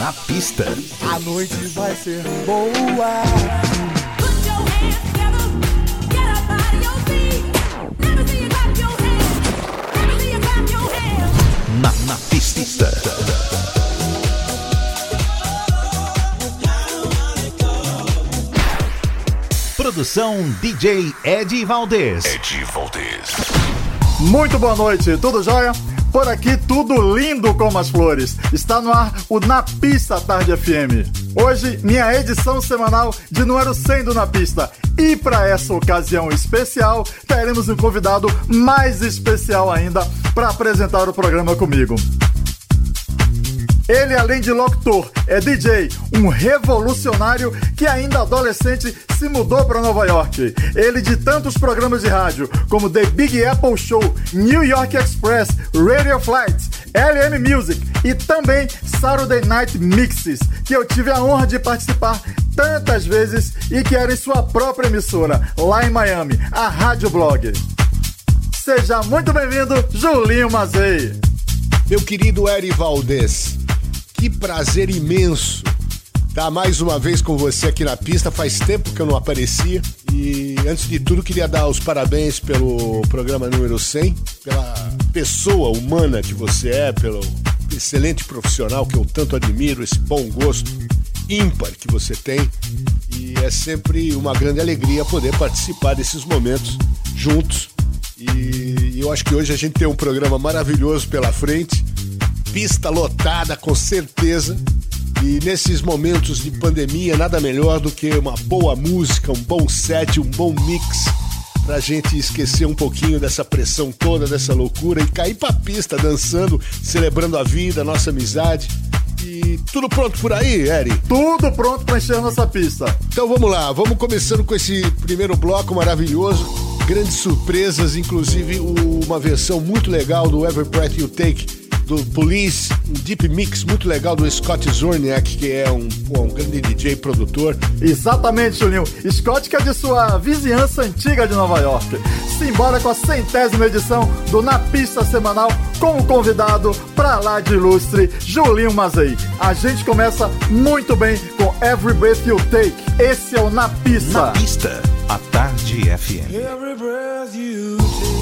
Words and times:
Na 0.00 0.14
pista. 0.14 0.64
A 1.12 1.20
noite 1.20 1.54
vai 1.74 1.94
ser 1.94 2.22
boa. 2.46 3.22
Na, 11.82 11.92
na 12.06 12.16
pista. 12.30 12.90
Produção 19.76 20.50
DJ 20.62 21.12
Ed 21.22 21.64
Valdez. 21.66 22.24
Ed 22.24 22.64
Valdez. 22.72 23.34
Muito 24.20 24.58
boa 24.58 24.74
noite, 24.74 25.18
tudo 25.18 25.42
jóia? 25.42 25.72
Por 26.12 26.26
aqui 26.28 26.56
tudo 26.56 27.16
lindo 27.16 27.54
como 27.54 27.78
as 27.78 27.88
flores. 27.88 28.36
Está 28.52 28.80
no 28.80 28.92
ar 28.92 29.12
o 29.28 29.38
Na 29.38 29.62
Pista 29.62 30.20
Tarde 30.20 30.56
FM. 30.56 31.06
Hoje, 31.36 31.78
minha 31.84 32.12
edição 32.14 32.60
semanal 32.60 33.14
de 33.30 33.44
número 33.44 33.72
100 33.72 34.04
do 34.04 34.14
Na 34.14 34.26
Pista. 34.26 34.70
E 34.98 35.16
para 35.16 35.48
essa 35.48 35.72
ocasião 35.72 36.28
especial, 36.30 37.04
teremos 37.26 37.68
um 37.68 37.76
convidado 37.76 38.28
mais 38.48 39.02
especial 39.02 39.70
ainda 39.70 40.04
para 40.34 40.48
apresentar 40.48 41.08
o 41.08 41.14
programa 41.14 41.54
comigo. 41.54 41.94
Ele, 43.90 44.14
além 44.14 44.40
de 44.40 44.52
locutor, 44.52 45.10
é 45.26 45.40
DJ, 45.40 45.88
um 46.14 46.28
revolucionário 46.28 47.50
que 47.76 47.88
ainda 47.88 48.20
adolescente 48.20 48.96
se 49.18 49.28
mudou 49.28 49.64
para 49.64 49.80
Nova 49.80 50.06
York. 50.06 50.54
Ele 50.76 51.02
de 51.02 51.16
tantos 51.16 51.54
programas 51.54 52.02
de 52.02 52.06
rádio 52.06 52.48
como 52.68 52.88
The 52.88 53.06
Big 53.06 53.44
Apple 53.44 53.76
Show, 53.76 54.00
New 54.32 54.62
York 54.62 54.96
Express, 54.96 55.48
Radio 55.74 56.20
Flights, 56.20 56.70
LM 56.94 57.40
Music 57.40 57.82
e 58.04 58.14
também 58.14 58.68
Saturday 59.00 59.44
Night 59.44 59.76
Mixes, 59.76 60.38
que 60.64 60.76
eu 60.76 60.84
tive 60.84 61.10
a 61.10 61.20
honra 61.20 61.48
de 61.48 61.58
participar 61.58 62.22
tantas 62.54 63.04
vezes 63.04 63.54
e 63.72 63.82
que 63.82 63.96
era 63.96 64.12
em 64.12 64.16
sua 64.16 64.44
própria 64.44 64.86
emissora, 64.86 65.52
lá 65.58 65.84
em 65.84 65.90
Miami, 65.90 66.38
a 66.52 66.68
Rádio 66.68 67.10
Blog. 67.10 67.52
Seja 68.54 69.02
muito 69.02 69.32
bem-vindo, 69.32 69.84
Julinho 69.90 70.48
Mazei. 70.48 71.18
Meu 71.88 72.00
querido 72.00 72.48
Eri 72.48 72.70
Valdez, 72.70 73.58
que 74.20 74.28
prazer 74.28 74.90
imenso 74.90 75.62
estar 76.28 76.50
mais 76.50 76.82
uma 76.82 76.98
vez 76.98 77.22
com 77.22 77.38
você 77.38 77.68
aqui 77.68 77.84
na 77.84 77.96
pista. 77.96 78.30
Faz 78.30 78.58
tempo 78.58 78.90
que 78.90 79.00
eu 79.00 79.06
não 79.06 79.16
aparecia. 79.16 79.80
E 80.12 80.56
antes 80.68 80.86
de 80.90 81.00
tudo, 81.00 81.22
queria 81.22 81.48
dar 81.48 81.66
os 81.66 81.80
parabéns 81.80 82.38
pelo 82.38 83.00
programa 83.08 83.48
número 83.48 83.78
100, 83.78 84.14
pela 84.44 84.74
pessoa 85.10 85.70
humana 85.70 86.20
que 86.20 86.34
você 86.34 86.68
é, 86.68 86.92
pelo 86.92 87.22
excelente 87.74 88.22
profissional 88.24 88.84
que 88.84 88.94
eu 88.94 89.06
tanto 89.06 89.36
admiro, 89.36 89.82
esse 89.82 89.98
bom 89.98 90.28
gosto 90.28 90.70
ímpar 91.26 91.70
que 91.70 91.90
você 91.90 92.14
tem. 92.14 92.40
E 93.16 93.32
é 93.42 93.50
sempre 93.50 94.14
uma 94.14 94.34
grande 94.34 94.60
alegria 94.60 95.02
poder 95.02 95.34
participar 95.38 95.94
desses 95.94 96.26
momentos 96.26 96.76
juntos. 97.16 97.70
E 98.18 99.00
eu 99.00 99.10
acho 99.10 99.24
que 99.24 99.34
hoje 99.34 99.50
a 99.50 99.56
gente 99.56 99.72
tem 99.72 99.88
um 99.88 99.96
programa 99.96 100.38
maravilhoso 100.38 101.08
pela 101.08 101.32
frente 101.32 101.82
pista 102.52 102.90
lotada, 102.90 103.56
com 103.56 103.74
certeza. 103.74 104.56
E 105.22 105.38
nesses 105.44 105.82
momentos 105.82 106.38
de 106.38 106.50
pandemia, 106.50 107.16
nada 107.16 107.40
melhor 107.40 107.78
do 107.78 107.90
que 107.90 108.10
uma 108.10 108.34
boa 108.44 108.74
música, 108.74 109.32
um 109.32 109.42
bom 109.42 109.68
set, 109.68 110.18
um 110.18 110.24
bom 110.24 110.54
mix, 110.66 111.04
pra 111.66 111.78
gente 111.78 112.18
esquecer 112.18 112.66
um 112.66 112.74
pouquinho 112.74 113.20
dessa 113.20 113.44
pressão 113.44 113.92
toda, 113.92 114.26
dessa 114.26 114.54
loucura 114.54 115.02
e 115.02 115.06
cair 115.06 115.34
pra 115.34 115.52
pista 115.52 115.96
dançando, 115.96 116.60
celebrando 116.82 117.36
a 117.36 117.44
vida, 117.44 117.82
a 117.82 117.84
nossa 117.84 118.10
amizade. 118.10 118.68
E 119.22 119.60
tudo 119.70 119.88
pronto 119.88 120.18
por 120.18 120.32
aí, 120.32 120.68
Eri? 120.68 120.98
Tudo 121.06 121.52
pronto 121.52 121.84
pra 121.84 121.98
encher 121.98 122.16
a 122.16 122.20
nossa 122.22 122.46
pista. 122.46 122.96
Então 123.08 123.28
vamos 123.28 123.50
lá, 123.50 123.70
vamos 123.72 123.98
começando 123.98 124.42
com 124.42 124.54
esse 124.54 124.90
primeiro 125.02 125.36
bloco 125.36 125.74
maravilhoso. 125.74 126.46
Grandes 126.86 127.14
surpresas, 127.14 127.94
inclusive 127.94 128.58
uma 128.58 129.18
versão 129.20 129.60
muito 129.60 129.90
legal 129.90 130.28
do 130.28 130.46
Every 130.46 130.68
Breath 130.68 130.96
You 130.96 131.08
Take 131.08 131.59
do 131.90 132.04
Police, 132.12 132.72
um 132.88 132.92
deep 132.92 133.28
mix 133.28 133.64
muito 133.64 133.88
legal 133.88 134.14
do 134.14 134.30
Scott 134.30 134.70
Zorniak, 134.70 135.36
que 135.36 135.50
é 135.50 135.68
um, 135.68 135.88
um 136.16 136.28
grande 136.28 136.60
DJ 136.60 136.94
produtor. 136.94 137.56
Exatamente, 137.80 138.60
Julinho. 138.60 138.84
Scott 139.10 139.50
que 139.50 139.56
é 139.56 139.60
de 139.60 139.74
sua 139.74 140.16
vizinhança 140.16 140.82
antiga 140.82 141.26
de 141.26 141.34
Nova 141.34 141.58
York. 141.58 142.00
Simbora 142.38 142.78
com 142.78 142.90
a 142.90 142.94
centésima 142.94 143.66
edição 143.66 144.08
do 144.30 144.40
Na 144.40 144.60
Pista 144.60 145.04
Semanal 145.04 145.48
com 145.80 145.98
o 145.98 146.04
convidado 146.04 146.70
pra 146.94 147.18
lá 147.18 147.40
de 147.40 147.54
ilustre, 147.54 148.08
Julinho 148.20 148.72
Mazei. 148.72 149.16
A 149.40 149.52
gente 149.52 149.84
começa 149.84 150.28
muito 150.48 150.94
bem 150.94 151.18
com 151.36 151.52
Every 151.64 151.94
Breath 151.94 152.24
You 152.24 152.36
Take. 152.52 153.02
Esse 153.02 153.34
é 153.34 153.40
o 153.40 153.50
Na 153.50 153.68
Pista. 153.68 154.26
Na 154.26 154.30
Pista, 154.30 154.80
a 155.08 155.18
Tarde 155.32 155.90
FM. 155.90 156.32
Every 156.32 156.76
breath 156.76 157.34
you 157.34 157.78
take. 157.78 158.19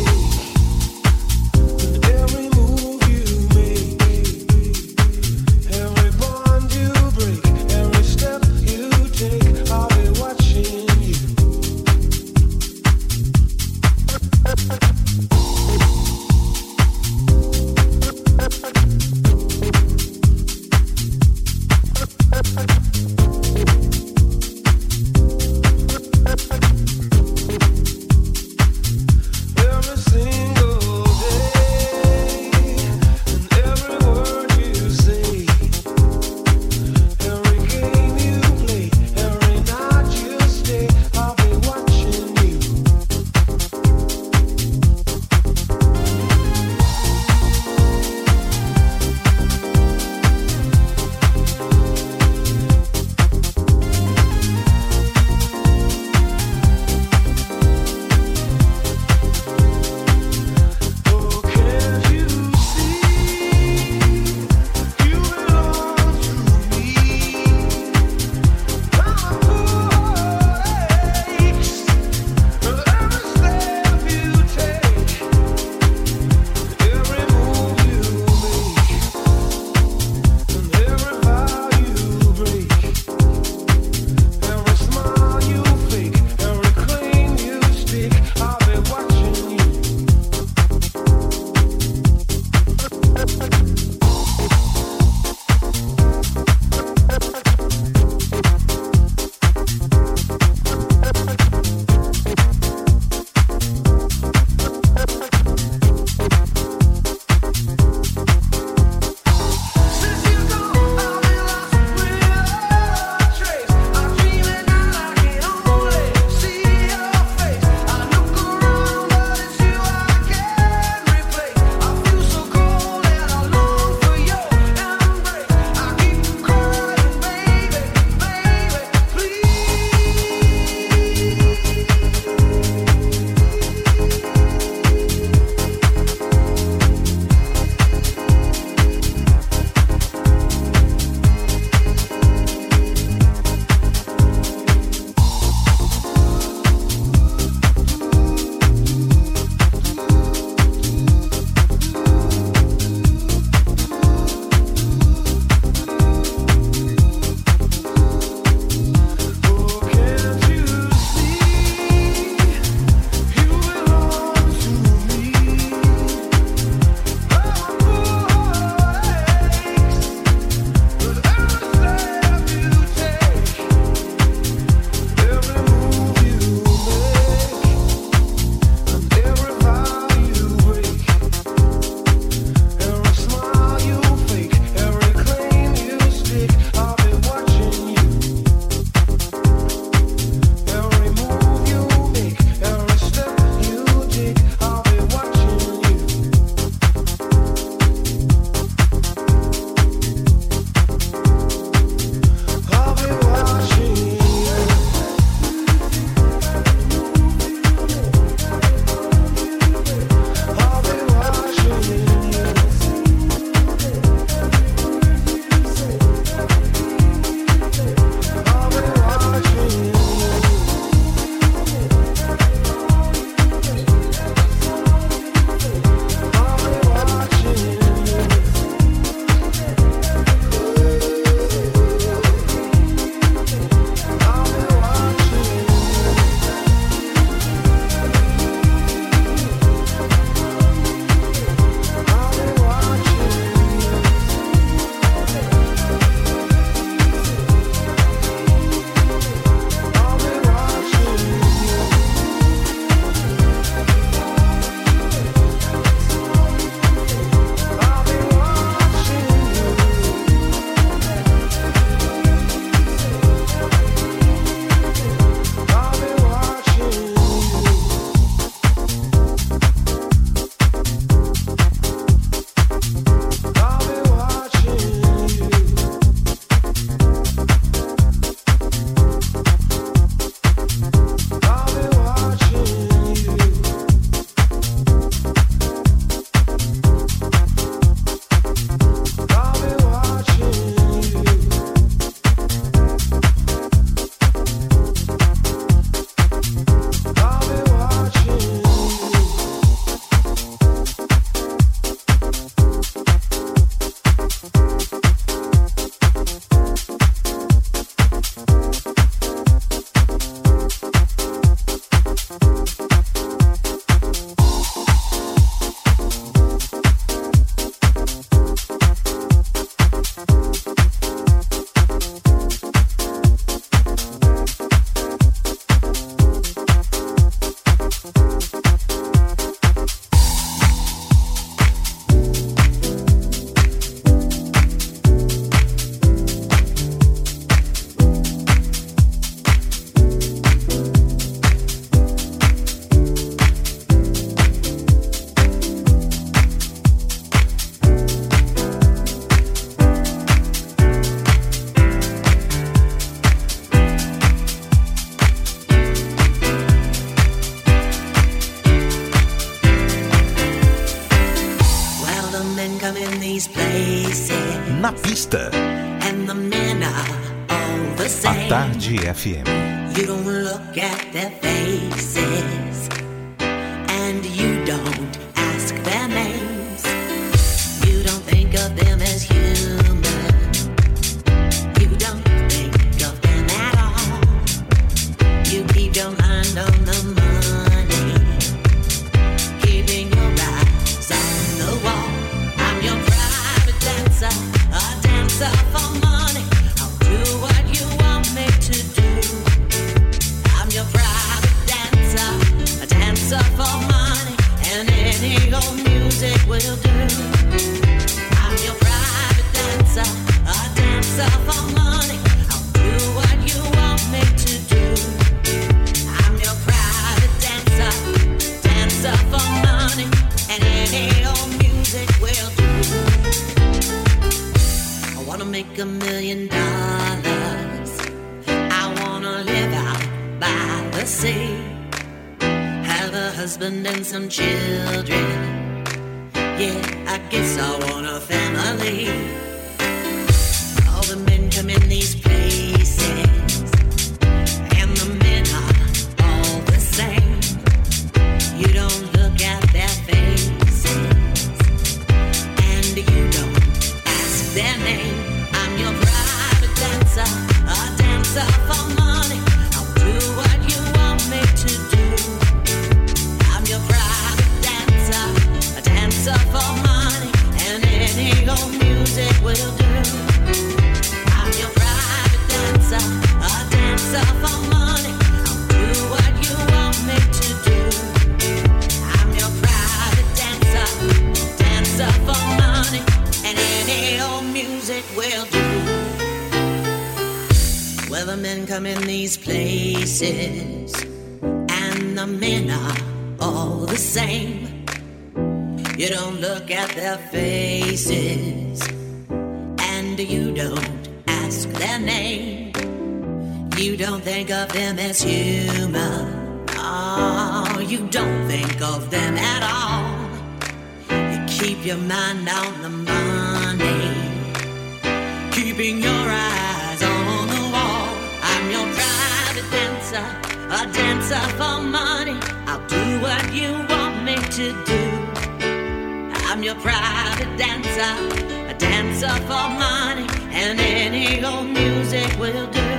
FM. 369.08 369.96
You 369.96 370.06
don't 370.06 370.26
look 370.26 370.76
at 370.76 371.12
that 371.14 371.47
will 485.28 485.44
do. 485.46 485.58
Well, 488.10 488.26
the 488.26 488.36
men 488.36 488.66
come 488.66 488.86
in 488.86 489.00
these 489.06 489.36
places, 489.36 490.94
and 491.42 492.16
the 492.16 492.26
men 492.26 492.70
are 492.70 492.96
all 493.40 493.80
the 493.80 493.96
same. 493.96 494.86
You 495.96 496.08
don't 496.08 496.40
look 496.40 496.70
at 496.70 496.90
their 496.90 497.18
faces, 497.18 498.80
and 499.94 500.18
you 500.18 500.54
don't 500.54 501.08
ask 501.26 501.68
their 501.70 501.98
name. 501.98 502.72
You 503.76 503.96
don't 503.96 504.22
think 504.22 504.50
of 504.50 504.72
them 504.72 504.98
as 504.98 505.20
human. 505.20 506.66
Oh, 506.70 507.84
you 507.86 508.06
don't 508.08 508.48
think 508.48 508.80
of 508.80 509.10
them 509.10 509.36
at 509.36 509.62
all. 509.76 510.08
You 511.32 511.38
keep 511.46 511.84
your 511.84 511.98
mind 511.98 512.48
on 512.48 512.82
the 512.82 512.90
money 512.90 514.17
keeping 515.58 516.00
your 516.00 516.12
eyes 516.12 517.02
on 517.02 517.48
the 517.48 517.62
wall. 517.74 518.08
I'm 518.42 518.70
your 518.70 518.86
private 518.98 519.68
dancer, 519.76 520.26
a 520.78 520.82
dancer 520.92 521.44
for 521.58 521.80
money. 521.80 522.38
I'll 522.68 522.86
do 522.86 523.04
what 523.20 523.42
you 523.52 523.70
want 523.92 524.22
me 524.22 524.36
to 524.58 524.66
do. 524.92 525.02
I'm 526.48 526.62
your 526.62 526.76
private 526.76 527.52
dancer, 527.56 528.14
a 528.72 528.74
dancer 528.78 529.34
for 529.48 529.66
money, 529.86 530.28
and 530.52 530.78
any 530.78 531.44
old 531.44 531.66
music 531.66 532.30
will 532.38 532.68
do. 532.70 532.90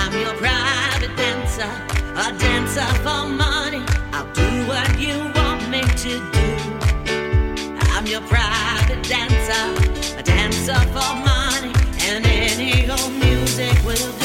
I'm 0.00 0.12
your 0.24 0.34
private 0.34 1.14
dancer, 1.16 1.70
a 2.24 2.36
dancer 2.44 2.90
for 3.04 3.22
money. 3.28 3.84
I'll 4.12 4.32
do 4.32 4.50
what 4.66 4.88
you 4.98 5.16
want 5.38 5.62
me 5.70 5.82
to 6.04 6.12
do. 6.36 6.48
I'm 7.94 8.06
your 8.06 8.22
private 8.22 9.02
dancer 9.04 9.89
up 10.70 10.86
for 10.94 11.14
money, 11.24 11.72
and 12.08 12.24
any 12.26 12.88
old 12.90 13.12
music 13.12 13.74
will 13.84 14.19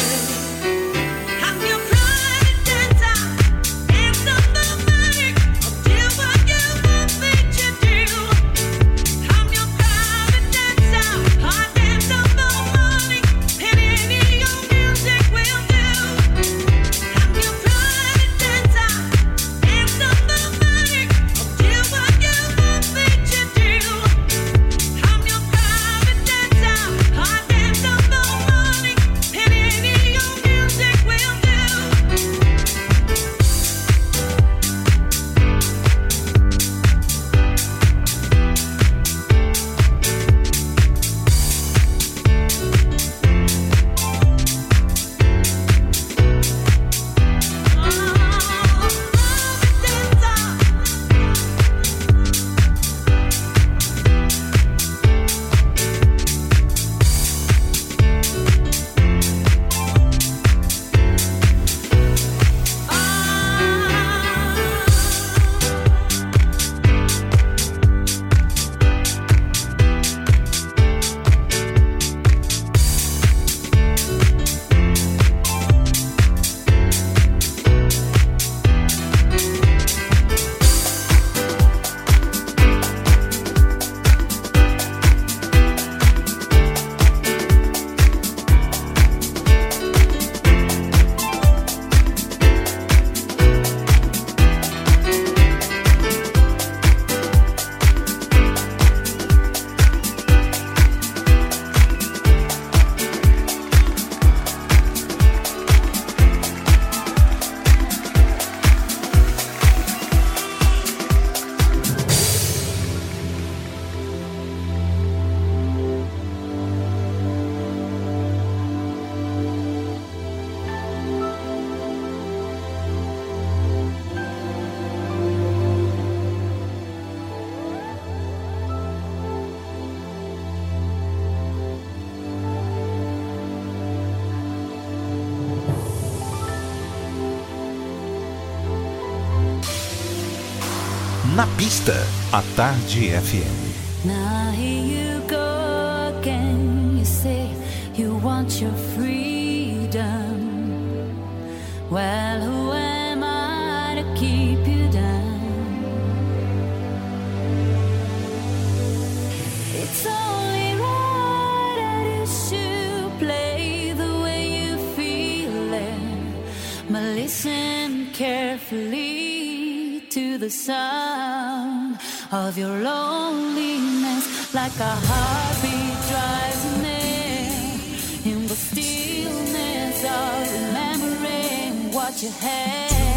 Na 141.66 141.72
pista, 141.72 141.98
a 142.32 142.44
Tarde 142.56 143.10
FM. 143.10 143.58
Now 144.06 144.52
here 144.52 144.86
you 144.86 145.22
go 145.28 146.14
again. 146.20 146.96
You 146.96 147.06
say 147.06 147.50
you 147.96 148.18
want 148.18 148.62
your 148.62 148.76
freedom. 148.94 150.36
Well, 151.90 152.40
who 152.42 152.72
am 152.72 153.24
I 153.24 153.96
to 153.96 154.04
keep 154.14 154.68
you 154.68 154.88
down? 154.92 155.42
It's 159.82 160.06
only 160.06 160.72
right 160.86 161.76
that 161.82 162.06
you 162.14 162.26
should 162.28 163.10
play 163.18 163.94
the 163.94 164.12
way 164.24 164.42
you 164.60 164.78
feel 164.96 165.74
it. 165.74 166.92
But 166.92 167.02
listen 167.16 168.12
carefully 168.14 169.25
the 170.38 170.50
sound 170.50 171.98
of 172.32 172.58
your 172.58 172.78
loneliness, 172.80 174.54
like 174.54 174.78
a 174.80 174.96
heartbeat 175.08 175.98
drives 176.12 176.66
me 176.84 178.32
in 178.32 178.48
the 178.48 178.56
stillness 178.56 180.04
of 180.04 180.54
remembering 180.54 181.94
what 181.94 182.22
you 182.22 182.30
had 182.42 183.15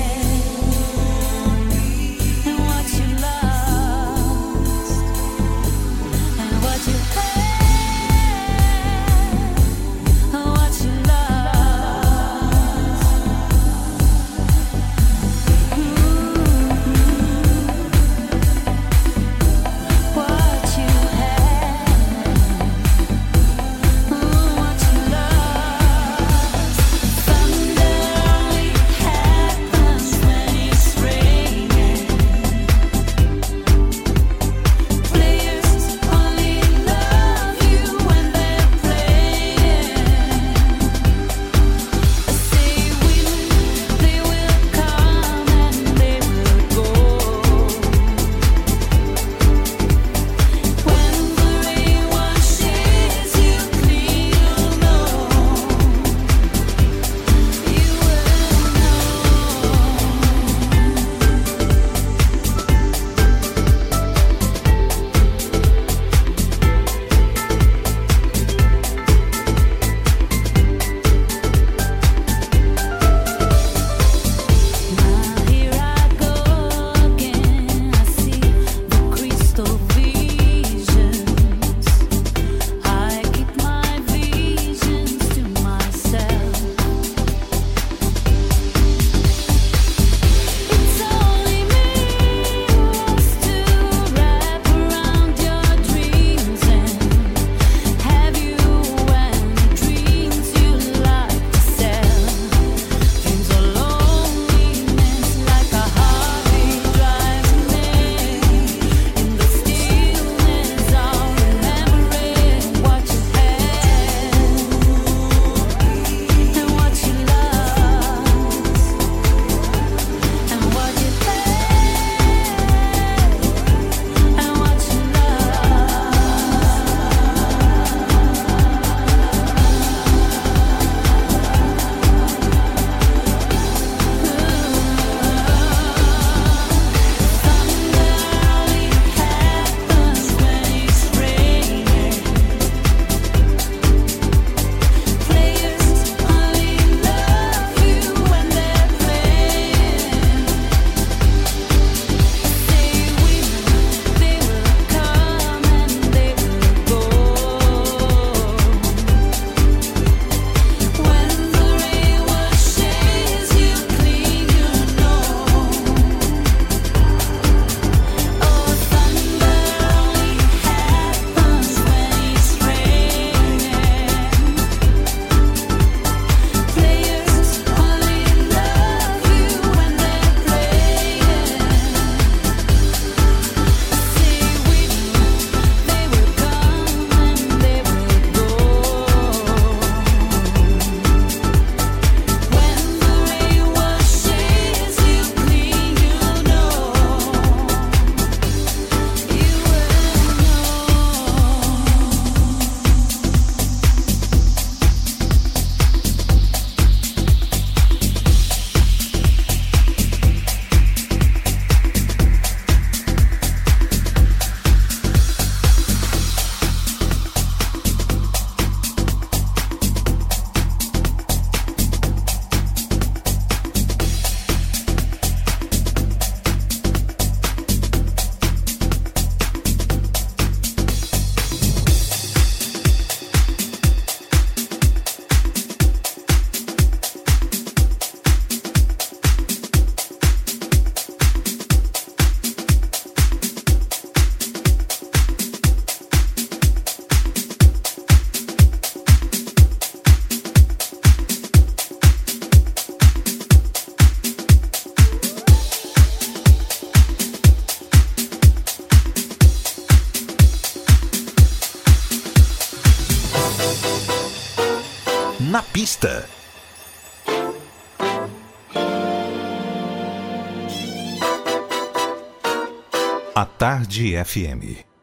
Tarde 273.88 274.16
FM. 274.16 274.97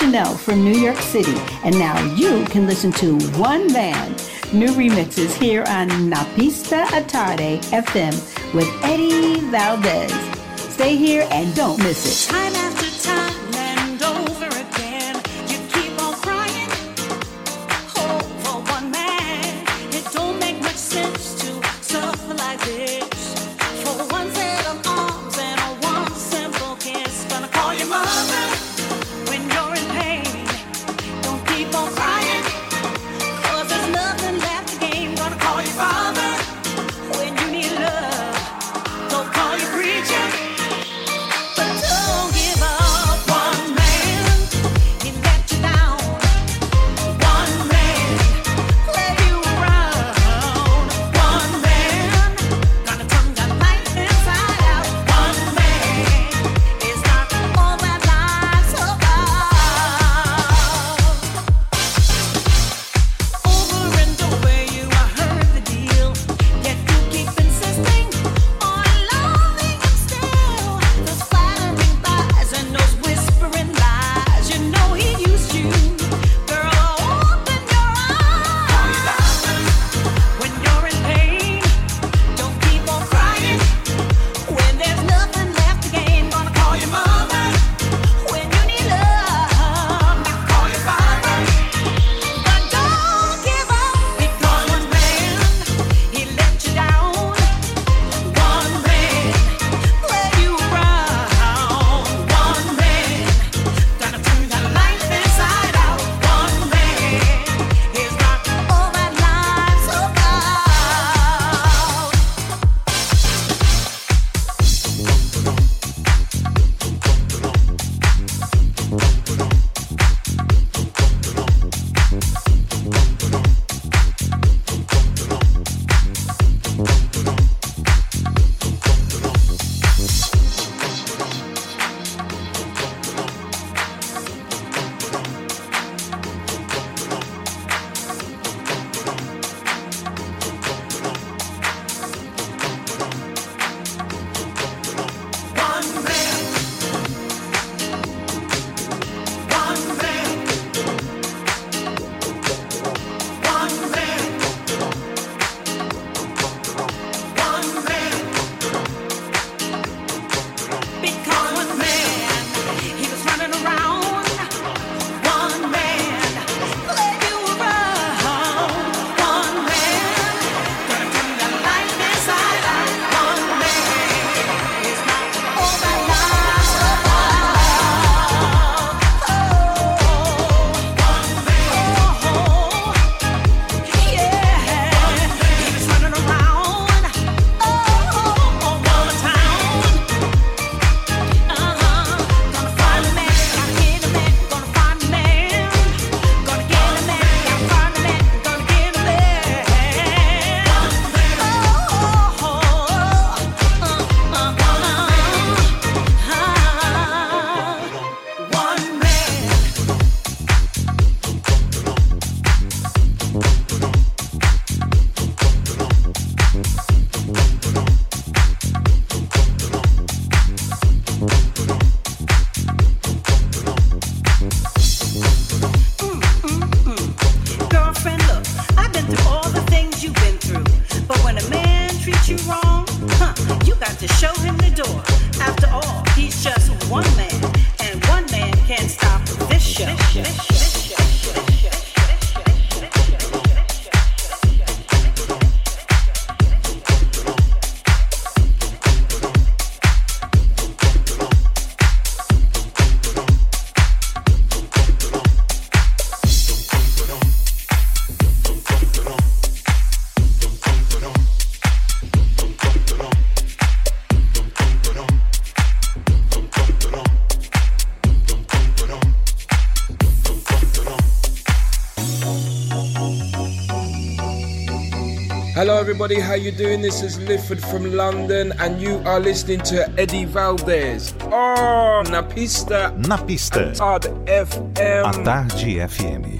Chanel 0.00 0.34
from 0.34 0.64
New 0.64 0.72
York 0.80 0.96
City, 0.96 1.36
and 1.62 1.78
now 1.78 2.02
you 2.14 2.46
can 2.46 2.66
listen 2.66 2.90
to 2.92 3.18
One 3.38 3.70
Man, 3.70 4.12
new 4.50 4.68
remixes 4.68 5.36
here 5.36 5.62
on 5.68 5.90
Napista 6.10 6.86
Atarde 6.86 7.60
FM 7.64 8.54
with 8.54 8.66
Eddie 8.82 9.40
Valdez. 9.50 10.10
Stay 10.56 10.96
here 10.96 11.28
and 11.30 11.54
don't 11.54 11.78
miss 11.80 12.30
it. 12.30 12.39
everybody. 276.02 276.18
How 276.26 276.32
you 276.34 276.50
doing? 276.50 276.80
This 276.80 277.02
is 277.02 277.18
Lifford 277.20 277.60
from 277.62 277.92
London, 277.92 278.54
and 278.58 278.80
you 278.80 279.02
are 279.04 279.20
listening 279.20 279.60
to 279.68 279.86
Eddie 280.00 280.24
Valdez. 280.24 281.12
Oh, 281.30 282.02
na 282.08 282.22
pista. 282.22 282.94
Na 282.96 283.18
pista. 283.18 283.74
Tarde 283.74 284.08
FM. 284.24 285.04
A 285.04 285.12
tarde 285.22 285.76
FM. 285.76 286.39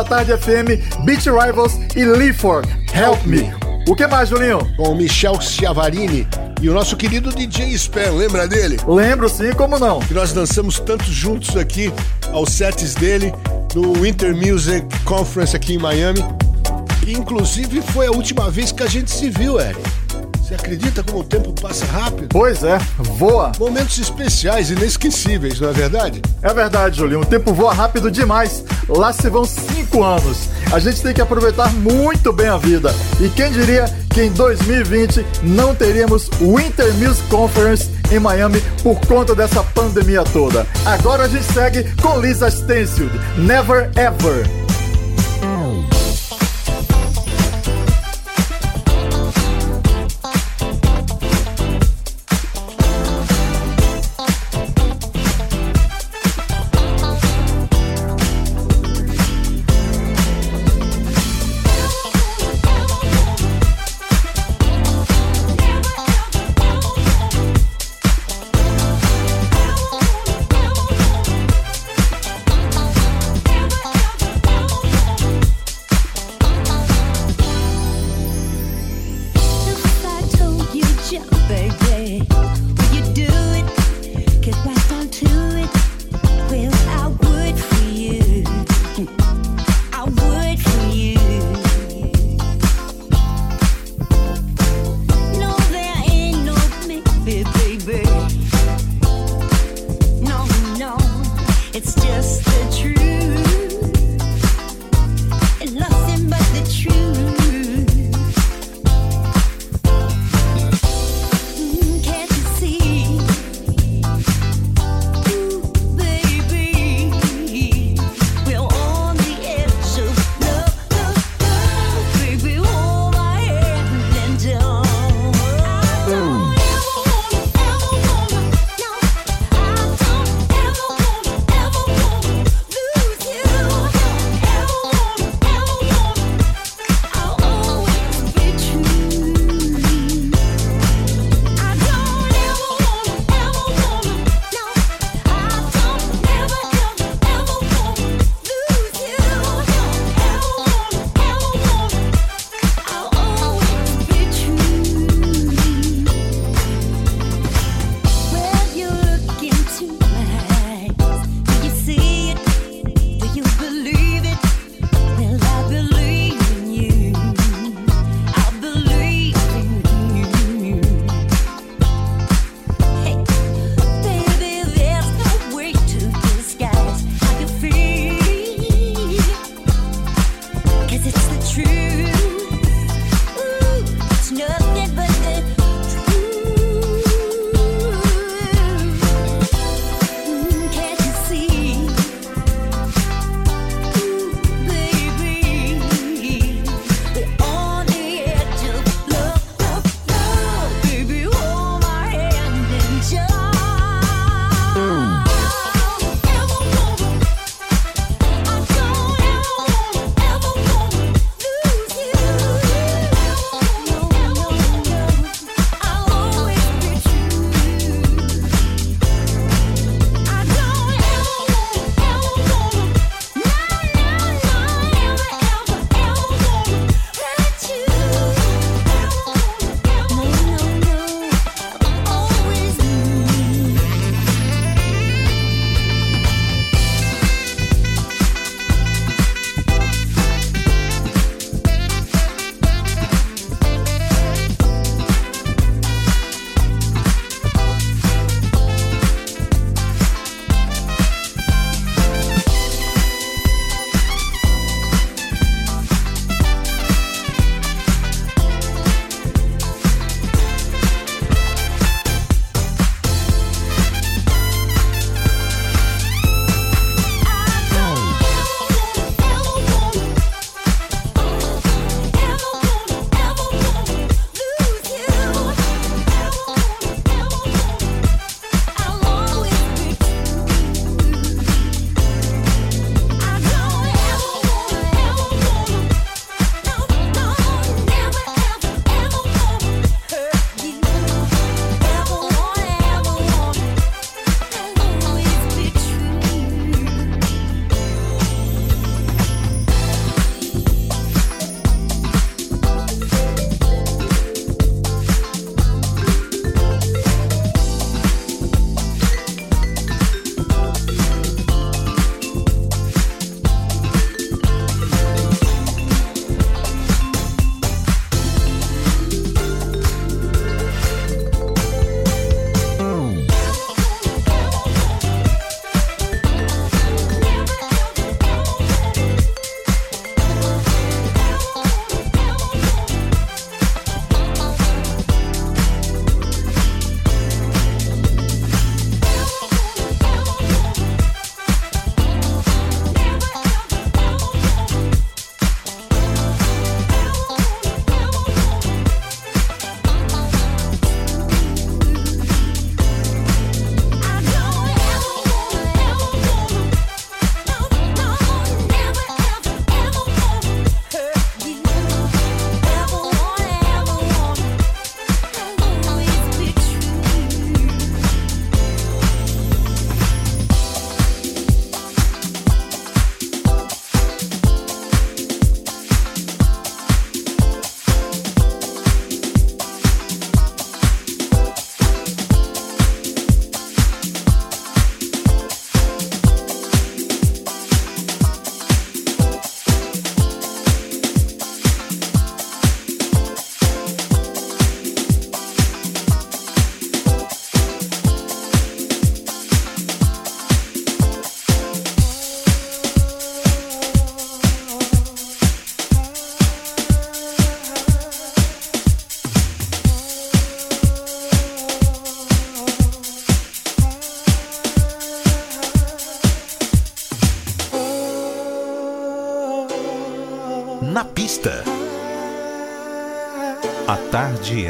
Pista 0.00 0.04
Tarde 0.04 0.36
FM, 0.36 1.04
Beat 1.04 1.26
Rivals 1.26 1.78
e 1.94 2.04
Leaford, 2.04 2.68
Help 2.94 3.24
Me. 3.26 3.52
O 3.86 3.94
que 3.94 4.06
mais, 4.06 4.28
Julinho? 4.28 4.60
Com 4.76 4.92
o 4.92 4.96
Michel 4.96 5.40
Ciavarini 5.40 6.26
e 6.60 6.68
o 6.68 6.74
nosso 6.74 6.96
querido 6.96 7.30
DJ 7.30 7.74
Span, 7.74 8.12
lembra 8.12 8.48
dele? 8.48 8.78
Lembro 8.86 9.28
sim, 9.28 9.52
como 9.52 9.78
não? 9.78 10.00
Que 10.00 10.14
nós 10.14 10.32
dançamos 10.32 10.78
tantos 10.78 11.08
juntos 11.08 11.56
aqui 11.56 11.92
aos 12.32 12.50
sets 12.52 12.94
dele 12.94 13.32
no 13.74 13.92
Winter 13.94 14.34
Music 14.34 14.86
Conference 15.04 15.54
aqui 15.54 15.74
em 15.74 15.78
Miami. 15.78 16.24
E 17.06 17.12
inclusive 17.12 17.82
foi 17.82 18.06
a 18.06 18.10
última 18.10 18.50
vez 18.50 18.72
que 18.72 18.82
a 18.82 18.88
gente 18.88 19.10
se 19.10 19.28
viu, 19.28 19.60
Eric. 19.60 19.82
Você 20.50 20.56
acredita 20.56 21.04
como 21.04 21.20
o 21.20 21.24
tempo 21.24 21.52
passa 21.52 21.86
rápido? 21.86 22.26
Pois 22.28 22.64
é, 22.64 22.76
voa. 22.98 23.52
Momentos 23.56 23.96
especiais, 23.98 24.68
inesquecíveis, 24.68 25.60
não 25.60 25.68
é 25.68 25.72
verdade? 25.72 26.20
É 26.42 26.52
verdade, 26.52 26.96
Julinho. 26.96 27.20
O 27.20 27.24
tempo 27.24 27.54
voa 27.54 27.72
rápido 27.72 28.10
demais. 28.10 28.64
Lá 28.88 29.12
se 29.12 29.30
vão 29.30 29.44
anos. 29.98 30.48
A 30.72 30.78
gente 30.78 31.02
tem 31.02 31.12
que 31.12 31.20
aproveitar 31.20 31.72
muito 31.72 32.32
bem 32.32 32.48
a 32.48 32.56
vida. 32.56 32.94
E 33.20 33.28
quem 33.28 33.50
diria 33.50 33.84
que 34.10 34.22
em 34.22 34.30
2020 34.32 35.24
não 35.42 35.74
teríamos 35.74 36.28
Winter 36.40 36.92
Music 36.94 37.26
Conference 37.28 37.90
em 38.10 38.18
Miami 38.18 38.60
por 38.82 39.00
conta 39.06 39.34
dessa 39.34 39.62
pandemia 39.62 40.24
toda. 40.24 40.66
Agora 40.84 41.24
a 41.24 41.28
gente 41.28 41.44
segue 41.44 41.84
com 42.02 42.18
Lisa 42.20 42.48
Stansfield, 42.48 43.12
Never 43.38 43.90
Ever. 43.96 44.59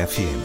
FM. 0.00 0.39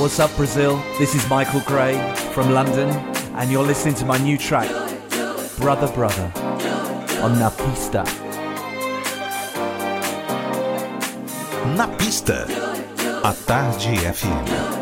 What's 0.00 0.18
up, 0.18 0.34
Brazil? 0.34 0.82
This 0.98 1.14
is 1.14 1.28
Michael 1.28 1.60
Gray 1.60 1.92
from 2.32 2.54
London, 2.54 2.88
and 3.36 3.52
you're 3.52 3.62
listening 3.62 3.94
to 3.96 4.06
my 4.06 4.16
new 4.16 4.38
track, 4.38 4.66
Brother 5.58 5.92
Brother, 5.92 6.32
on 7.20 7.38
Na 7.38 7.50
Pista. 7.50 8.02
Na 11.76 11.86
Pista, 11.98 12.46
a 13.24 13.36
Tarde 13.46 13.98
FM. 14.08 14.79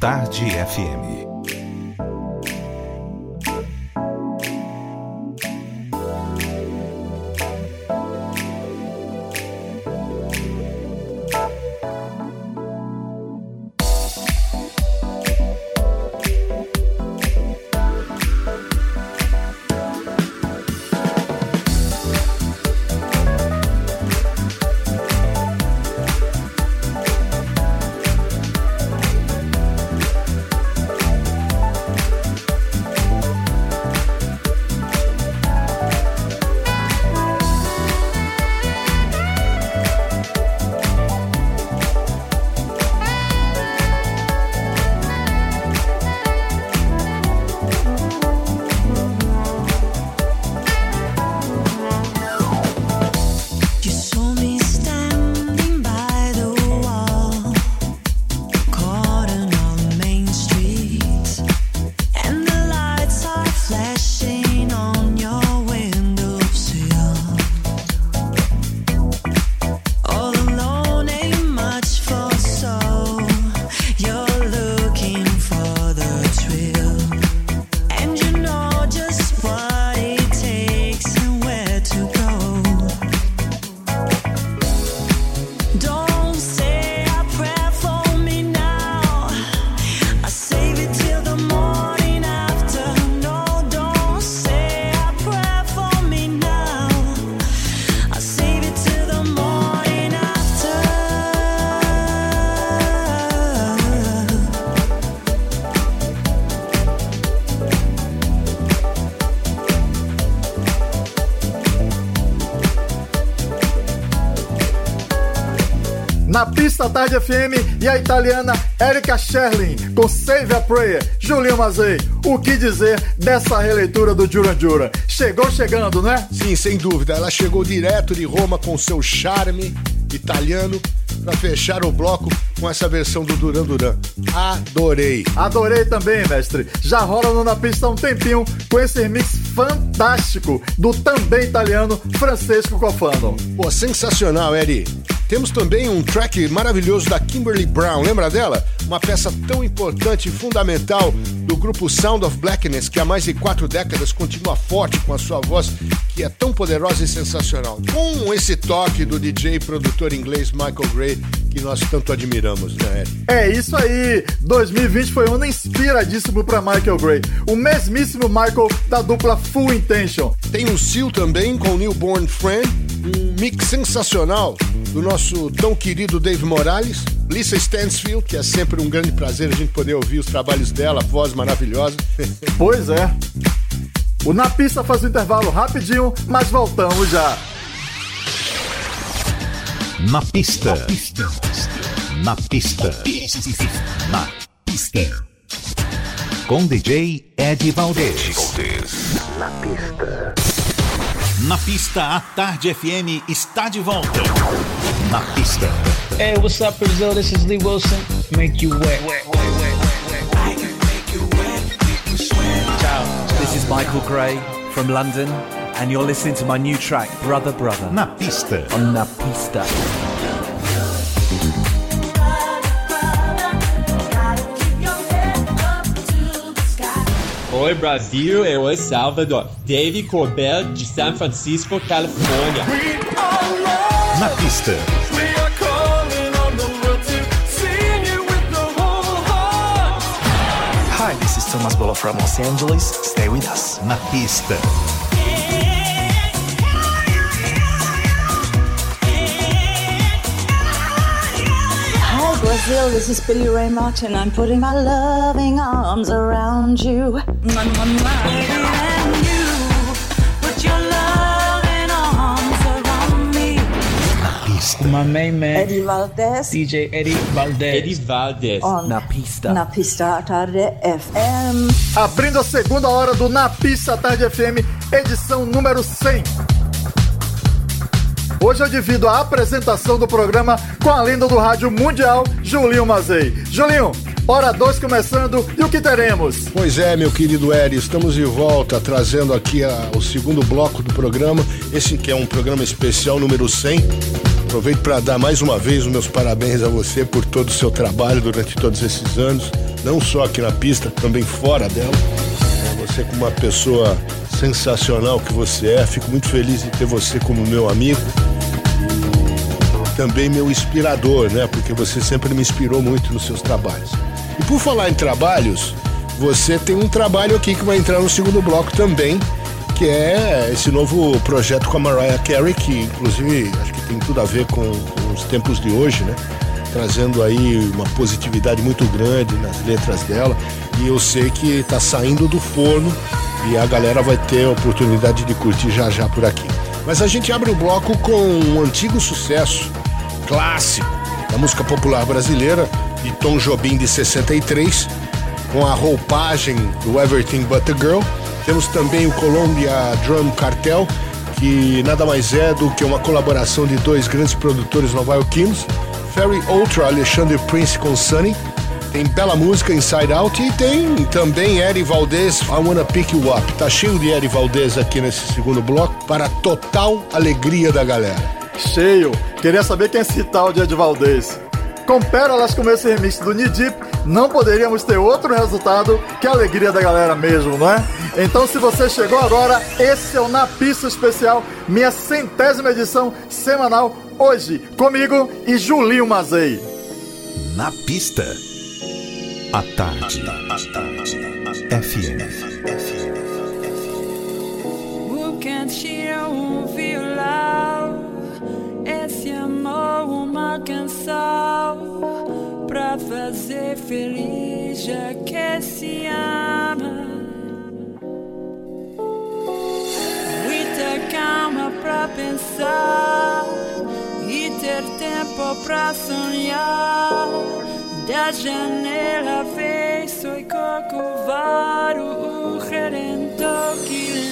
Tarde 0.00 0.54
FM. 0.54 1.17
da 116.78 116.88
Tarde 116.88 117.18
FM 117.18 117.82
e 117.82 117.88
a 117.88 117.98
italiana 117.98 118.52
Erika 118.80 119.18
Sherlin 119.18 119.74
com 119.94 120.08
Save 120.08 120.54
a 120.54 120.60
Prayer, 120.60 121.02
Julinho 121.18 121.56
Mazei. 121.56 121.98
O 122.24 122.38
que 122.38 122.56
dizer 122.56 123.00
dessa 123.18 123.58
releitura 123.58 124.14
do 124.14 124.28
Duran 124.28 124.54
Duran? 124.54 124.90
Chegou 125.08 125.50
chegando, 125.50 126.00
né? 126.00 126.28
Sim, 126.30 126.54
sem 126.54 126.78
dúvida. 126.78 127.14
Ela 127.14 127.30
chegou 127.30 127.64
direto 127.64 128.14
de 128.14 128.24
Roma 128.24 128.58
com 128.58 128.78
seu 128.78 129.02
charme 129.02 129.74
italiano 130.14 130.80
para 131.24 131.36
fechar 131.36 131.84
o 131.84 131.90
bloco 131.90 132.30
com 132.60 132.70
essa 132.70 132.88
versão 132.88 133.24
do 133.24 133.36
Duran 133.36 133.64
Duran. 133.64 133.96
Adorei. 134.32 135.24
Adorei 135.36 135.84
também, 135.84 136.26
mestre. 136.28 136.66
Já 136.80 137.00
rola 137.00 137.42
na 137.42 137.56
pista 137.56 137.86
há 137.86 137.90
um 137.90 137.96
tempinho 137.96 138.44
com 138.70 138.78
esse 138.78 139.02
remix 139.02 139.36
fantástico 139.54 140.62
do 140.78 140.94
também 140.94 141.44
italiano 141.44 142.00
Francesco 142.18 142.78
Cofano. 142.78 143.36
Pô, 143.56 143.70
sensacional, 143.70 144.54
Eri. 144.54 144.84
Temos 145.28 145.50
também 145.50 145.90
um 145.90 146.02
track 146.02 146.48
maravilhoso 146.48 147.10
da 147.10 147.20
Kimberly 147.20 147.66
Brown, 147.66 148.00
lembra 148.00 148.30
dela? 148.30 148.66
Uma 148.86 148.98
peça 148.98 149.30
tão 149.46 149.62
importante 149.62 150.30
e 150.30 150.32
fundamental 150.32 151.12
do 151.44 151.54
grupo 151.54 151.86
Sound 151.90 152.24
of 152.24 152.38
Blackness, 152.38 152.88
que 152.88 152.98
há 152.98 153.04
mais 153.04 153.24
de 153.24 153.34
quatro 153.34 153.68
décadas 153.68 154.10
continua 154.10 154.56
forte 154.56 154.98
com 155.00 155.12
a 155.12 155.18
sua 155.18 155.40
voz, 155.42 155.70
que 156.14 156.24
é 156.24 156.30
tão 156.30 156.50
poderosa 156.50 157.04
e 157.04 157.06
sensacional. 157.06 157.78
Com 157.92 158.32
esse 158.32 158.56
toque 158.56 159.04
do 159.04 159.20
DJ 159.20 159.56
e 159.56 159.60
produtor 159.60 160.14
inglês 160.14 160.50
Michael 160.50 160.88
Gray, 160.94 161.18
que 161.50 161.60
nós 161.60 161.80
tanto 161.90 162.10
admiramos, 162.10 162.74
né, 162.76 163.00
Eric? 163.00 163.24
É 163.28 163.50
isso 163.50 163.76
aí! 163.76 164.24
2020 164.40 165.12
foi 165.12 165.28
um 165.28 165.34
ano 165.34 165.44
inspiradíssimo 165.44 166.42
para 166.42 166.62
Michael 166.62 166.96
Gray, 166.96 167.20
o 167.46 167.54
mesmíssimo 167.54 168.30
Michael 168.30 168.68
da 168.88 169.02
dupla 169.02 169.36
Full 169.36 169.74
Intention. 169.74 170.32
Tem 170.50 170.64
o 170.70 170.78
Seal 170.78 171.10
também 171.10 171.58
com 171.58 171.76
Newborn 171.76 172.26
Friend, 172.26 172.66
um 173.14 173.34
mix 173.38 173.66
sensacional 173.66 174.56
do 174.92 175.02
nosso 175.02 175.50
tão 175.50 175.74
querido 175.74 176.18
Dave 176.18 176.44
Morales, 176.44 177.04
Lisa 177.30 177.56
Stansfield, 177.56 178.24
que 178.24 178.36
é 178.36 178.42
sempre 178.42 178.80
um 178.80 178.88
grande 178.88 179.12
prazer 179.12 179.52
a 179.52 179.54
gente 179.54 179.72
poder 179.72 179.94
ouvir 179.94 180.18
os 180.18 180.26
trabalhos 180.26 180.72
dela, 180.72 181.00
voz 181.02 181.34
maravilhosa. 181.34 181.96
Pois 182.56 182.88
é. 182.88 183.10
O 184.24 184.32
Na 184.32 184.50
Pista 184.50 184.82
faz 184.82 185.04
um 185.04 185.08
intervalo 185.08 185.50
rapidinho, 185.50 186.12
mas 186.26 186.48
voltamos 186.48 187.10
já. 187.10 187.38
Na 190.10 190.22
pista. 190.22 190.74
Na 192.24 192.36
pista. 192.36 192.90
Na 194.10 194.28
pista. 194.64 195.24
Com 196.46 196.66
DJ 196.66 197.32
Ed 197.36 197.70
Valdez. 197.72 198.36
Na 199.38 199.50
pista. 199.50 200.34
Na 201.48 201.56
pista, 201.56 202.16
a 202.16 202.20
Tarde 202.20 202.74
FM 202.74 203.28
está 203.28 203.68
de 203.68 203.80
volta. 203.80 204.20
Na 206.18 206.24
pista. 206.24 206.24
Hey, 206.24 206.36
what's 206.38 206.60
up, 206.60 206.78
Brazil? 206.78 207.14
This 207.14 207.32
is 207.32 207.46
Lee 207.46 207.58
Wilson. 207.58 207.98
Make 208.36 208.60
you 208.60 208.70
wet. 208.70 209.00
Ciao. 212.80 213.04
This 213.38 213.54
is 213.54 213.68
Michael 213.68 214.00
Gray 214.00 214.36
from 214.72 214.88
London, 214.88 215.28
and 215.76 215.90
you're 215.90 216.02
listening 216.02 216.34
to 216.36 216.44
my 216.44 216.58
new 216.58 216.76
track, 216.76 217.08
Brother 217.22 217.52
Brother. 217.52 217.90
Na 217.92 218.06
pista. 218.16 218.66
On 218.74 218.92
Na 218.92 219.04
Pista. 219.04 219.64
Oi 227.52 227.74
Brasil, 227.74 228.44
eu 228.44 228.76
sou 228.76 228.88
Salvador. 228.88 229.48
Dave 229.66 230.02
Corbell 230.04 230.64
de 230.74 230.84
San 230.84 231.16
Francisco, 231.16 231.80
Califórnia. 231.80 232.64
Na 234.20 234.28
pista. 234.30 234.72
This 241.48 241.54
is 241.54 241.60
Thomas 241.62 241.76
Bolo 241.76 241.94
from 241.94 242.18
Los 242.18 242.38
Angeles. 242.38 242.84
Stay 242.84 243.30
with 243.30 243.48
us. 243.48 243.80
Na 243.82 243.96
pista. 244.10 244.54
Hi, 252.04 252.40
Brazil. 252.42 252.90
This 252.90 253.08
is 253.08 253.20
Billy 253.26 253.48
Ray 253.48 253.70
Martin. 253.70 254.14
I'm 254.14 254.30
putting 254.30 254.60
my 254.60 254.74
loving 254.74 255.58
arms 255.58 256.10
around. 256.10 256.84
You 256.84 257.22
My 264.90 265.04
main 265.04 265.32
man, 265.38 265.60
Eddie 265.60 265.82
Valdez 265.82 266.50
DJ 266.50 266.88
Eddie 266.92 267.14
Valdez. 267.34 267.74
Eddie 267.74 267.94
Valdez. 267.94 268.62
on 268.64 268.88
Na 268.88 269.00
Pista. 269.02 269.52
Na 269.52 269.66
Pista 269.66 270.22
Tarde 270.22 270.58
FM. 270.82 271.96
Abrindo 271.96 272.38
a 272.38 272.44
segunda 272.44 272.88
hora 272.88 273.12
do 273.14 273.28
Na 273.28 273.48
Pista 273.50 273.96
Tarde 273.98 274.28
FM, 274.30 274.64
edição 274.92 275.44
número 275.44 275.82
100. 275.82 276.22
Hoje 278.40 278.62
eu 278.62 278.68
divido 278.68 279.08
a 279.08 279.20
apresentação 279.20 279.98
do 279.98 280.06
programa 280.06 280.56
com 280.82 280.90
a 280.90 281.02
lenda 281.02 281.26
do 281.28 281.36
rádio 281.36 281.70
mundial, 281.70 282.24
Julinho 282.42 282.86
Mazei. 282.86 283.34
Julinho, 283.50 283.90
hora 284.26 284.52
2 284.52 284.78
começando 284.78 285.44
e 285.58 285.62
o 285.64 285.68
que 285.68 285.80
teremos? 285.80 286.48
Pois 286.52 286.78
é, 286.78 286.96
meu 286.96 287.10
querido 287.10 287.52
Eri, 287.52 287.76
estamos 287.76 288.14
de 288.14 288.24
volta 288.24 288.80
trazendo 288.80 289.34
aqui 289.34 289.64
a- 289.64 289.90
o 289.96 290.00
segundo 290.00 290.40
bloco 290.46 290.82
do 290.82 290.94
programa, 290.94 291.44
esse 291.72 291.98
que 291.98 292.10
é 292.10 292.14
um 292.14 292.24
programa 292.26 292.62
especial 292.62 293.18
número 293.18 293.48
100. 293.48 293.80
Aproveito 294.48 294.78
para 294.78 294.98
dar 294.98 295.18
mais 295.18 295.42
uma 295.42 295.58
vez 295.58 295.84
os 295.84 295.92
meus 295.92 296.06
parabéns 296.06 296.62
a 296.62 296.68
você 296.68 297.04
por 297.04 297.22
todo 297.22 297.50
o 297.50 297.52
seu 297.52 297.70
trabalho 297.70 298.18
durante 298.22 298.56
todos 298.56 298.82
esses 298.82 299.18
anos, 299.18 299.52
não 299.84 300.00
só 300.00 300.24
aqui 300.24 300.40
na 300.40 300.50
pista, 300.50 300.90
também 300.90 301.22
fora 301.22 301.68
dela. 301.68 301.92
É, 301.92 302.86
Você 302.86 303.04
como 303.04 303.26
uma 303.26 303.30
pessoa 303.30 303.94
sensacional 304.40 305.20
que 305.20 305.34
você 305.34 305.74
é, 305.74 305.86
fico 305.86 306.10
muito 306.10 306.28
feliz 306.28 306.62
de 306.62 306.70
ter 306.70 306.86
você 306.86 307.20
como 307.20 307.46
meu 307.46 307.68
amigo. 307.68 308.00
Também 309.94 310.30
meu 310.30 310.50
inspirador, 310.50 311.30
né? 311.30 311.46
Porque 311.46 311.74
você 311.74 312.00
sempre 312.00 312.32
me 312.32 312.40
inspirou 312.40 312.80
muito 312.80 313.12
nos 313.12 313.26
seus 313.26 313.42
trabalhos. 313.42 313.90
E 314.40 314.44
por 314.44 314.58
falar 314.58 314.88
em 314.88 314.94
trabalhos, 314.94 315.74
você 316.18 316.58
tem 316.58 316.74
um 316.74 316.88
trabalho 316.88 317.36
aqui 317.36 317.54
que 317.54 317.64
vai 317.66 317.76
entrar 317.76 318.00
no 318.00 318.08
segundo 318.08 318.40
bloco 318.40 318.74
também, 318.74 319.20
que 319.76 319.84
é 319.86 320.48
esse 320.50 320.70
novo 320.70 321.20
projeto 321.20 321.68
com 321.68 321.76
a 321.76 321.80
Mariah 321.80 322.18
Carey, 322.20 322.54
que 322.54 322.80
inclusive 322.80 323.52
acho 323.60 323.74
que 323.74 323.77
tem 323.88 323.98
tudo 323.98 324.20
a 324.20 324.24
ver 324.24 324.46
com, 324.46 324.62
com 324.62 325.12
os 325.12 325.24
tempos 325.24 325.58
de 325.58 325.70
hoje, 325.70 326.04
né? 326.04 326.14
Trazendo 326.72 327.22
aí 327.22 327.70
uma 327.74 327.84
positividade 327.90 328.60
muito 328.60 328.84
grande 328.86 329.34
nas 329.36 329.64
letras 329.64 330.02
dela. 330.02 330.36
E 330.78 330.86
eu 330.86 330.98
sei 330.98 331.30
que 331.30 331.62
tá 331.62 331.80
saindo 331.80 332.28
do 332.28 332.38
forno 332.38 332.94
e 333.50 333.56
a 333.56 333.66
galera 333.66 334.02
vai 334.02 334.18
ter 334.26 334.44
a 334.44 334.50
oportunidade 334.50 335.24
de 335.24 335.34
curtir 335.34 335.70
já 335.70 335.90
já 335.90 336.08
por 336.08 336.24
aqui. 336.24 336.46
Mas 336.86 337.00
a 337.02 337.06
gente 337.06 337.32
abre 337.32 337.50
o 337.50 337.54
bloco 337.54 337.96
com 337.98 338.12
um 338.12 338.62
antigo 338.62 339.00
sucesso, 339.00 339.70
clássico, 340.26 340.86
da 341.30 341.38
música 341.38 341.64
popular 341.64 342.04
brasileira, 342.06 342.68
de 343.02 343.10
Tom 343.12 343.38
Jobim 343.38 343.76
de 343.76 343.88
63, 343.88 344.88
com 345.52 345.66
a 345.66 345.74
roupagem 345.74 346.56
do 346.84 347.00
Everything 347.00 347.42
But 347.44 347.64
the 347.64 347.74
Girl. 347.74 348.00
Temos 348.44 348.66
também 348.68 349.06
o 349.06 349.12
Columbia 349.12 349.72
Drum 350.04 350.30
Cartel, 350.30 350.86
que 351.38 351.82
nada 351.84 352.04
mais 352.04 352.34
é 352.34 352.52
do 352.52 352.70
que 352.72 352.84
uma 352.84 352.98
colaboração 352.98 353.66
de 353.66 353.76
dois 353.76 354.08
grandes 354.08 354.34
produtores 354.34 354.92
nova-iorquinos, 354.92 355.64
Ferry 356.12 356.42
Ultra, 356.48 356.86
Alexandre 356.86 357.38
Prince 357.46 357.78
com 357.78 357.94
Sunny. 357.94 358.34
Tem 358.92 359.06
bela 359.06 359.36
música 359.36 359.72
Inside 359.72 360.12
Out 360.12 360.42
e 360.42 360.50
tem 360.52 360.94
também 361.06 361.58
Eri 361.58 361.82
Valdez, 361.82 362.40
I 362.40 362.66
Wanna 362.66 362.84
Pick 362.84 363.12
You 363.12 363.36
Up. 363.36 363.52
Tá 363.52 363.68
cheio 363.68 363.98
de 363.98 364.08
Eri 364.08 364.26
Valdez 364.26 364.76
aqui 364.76 365.00
nesse 365.00 365.32
segundo 365.32 365.62
bloco, 365.62 366.04
para 366.06 366.28
total 366.28 367.04
alegria 367.12 367.70
da 367.70 367.84
galera. 367.84 368.16
Cheio. 368.56 369.12
Queria 369.40 369.62
saber 369.62 369.88
quem 369.90 370.00
é 370.00 370.02
esse 370.02 370.24
tal 370.24 370.52
de 370.52 370.60
Ed 370.60 370.74
Valdez. 370.74 371.38
Com 371.88 372.00
pérolas 372.00 372.54
como 372.54 372.68
esse 372.68 372.86
remix 372.86 373.18
do 373.18 373.32
Deep, 373.32 373.74
não 374.04 374.28
poderíamos 374.28 374.82
ter 374.82 374.98
outro 374.98 375.34
resultado 375.34 375.98
que 376.20 376.26
a 376.26 376.32
alegria 376.32 376.70
da 376.70 376.82
galera 376.82 377.14
mesmo, 377.14 377.56
não 377.56 377.70
é? 377.70 377.82
Então, 378.18 378.46
se 378.46 378.58
você 378.58 378.90
chegou 378.90 379.18
agora, 379.18 379.58
esse 379.80 380.14
é 380.14 380.20
o 380.20 380.28
Na 380.28 380.46
Pista 380.46 380.86
Especial, 380.86 381.42
minha 381.66 381.90
centésima 381.90 382.72
edição 382.72 383.14
semanal, 383.30 383.96
hoje, 384.18 384.58
comigo 384.76 385.30
e 385.46 385.56
Julinho 385.56 386.06
Mazei. 386.06 386.60
Na 387.56 387.72
pista. 387.86 388.36
A 389.54 389.62
tarde. 389.74 390.22
FM. 391.70 392.20
O 395.10 395.38
cantinho 395.40 396.10
é 396.10 396.24
um 396.26 396.66
violão, 396.66 398.07
esse 398.88 399.30
amor 399.30 400.08
uma 400.08 400.58
canção 400.60 402.64
pra 402.66 402.96
fazer 402.98 403.76
feliz 403.76 404.82
já 404.82 405.12
que 405.26 405.60
se 405.60 406.06
ama. 406.06 407.06
Muita 410.44 410.98
calma 411.12 411.70
pra 411.82 412.08
pensar 412.08 413.44
e 414.26 414.50
ter 414.58 414.82
tempo 414.98 415.54
pra 415.64 415.92
sonhar. 415.92 417.28
Da 418.06 418.32
janela 418.32 419.44
vem 419.54 420.08
soy 420.08 420.44
Corcovado, 420.44 422.00
o 422.00 422.58
redentor 422.58 423.76
que 423.86 424.27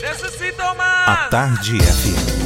Necesito 0.00 0.62
más. 0.76 1.08
A 1.08 1.28
Tarde 1.28 1.78
FM. 1.78 2.45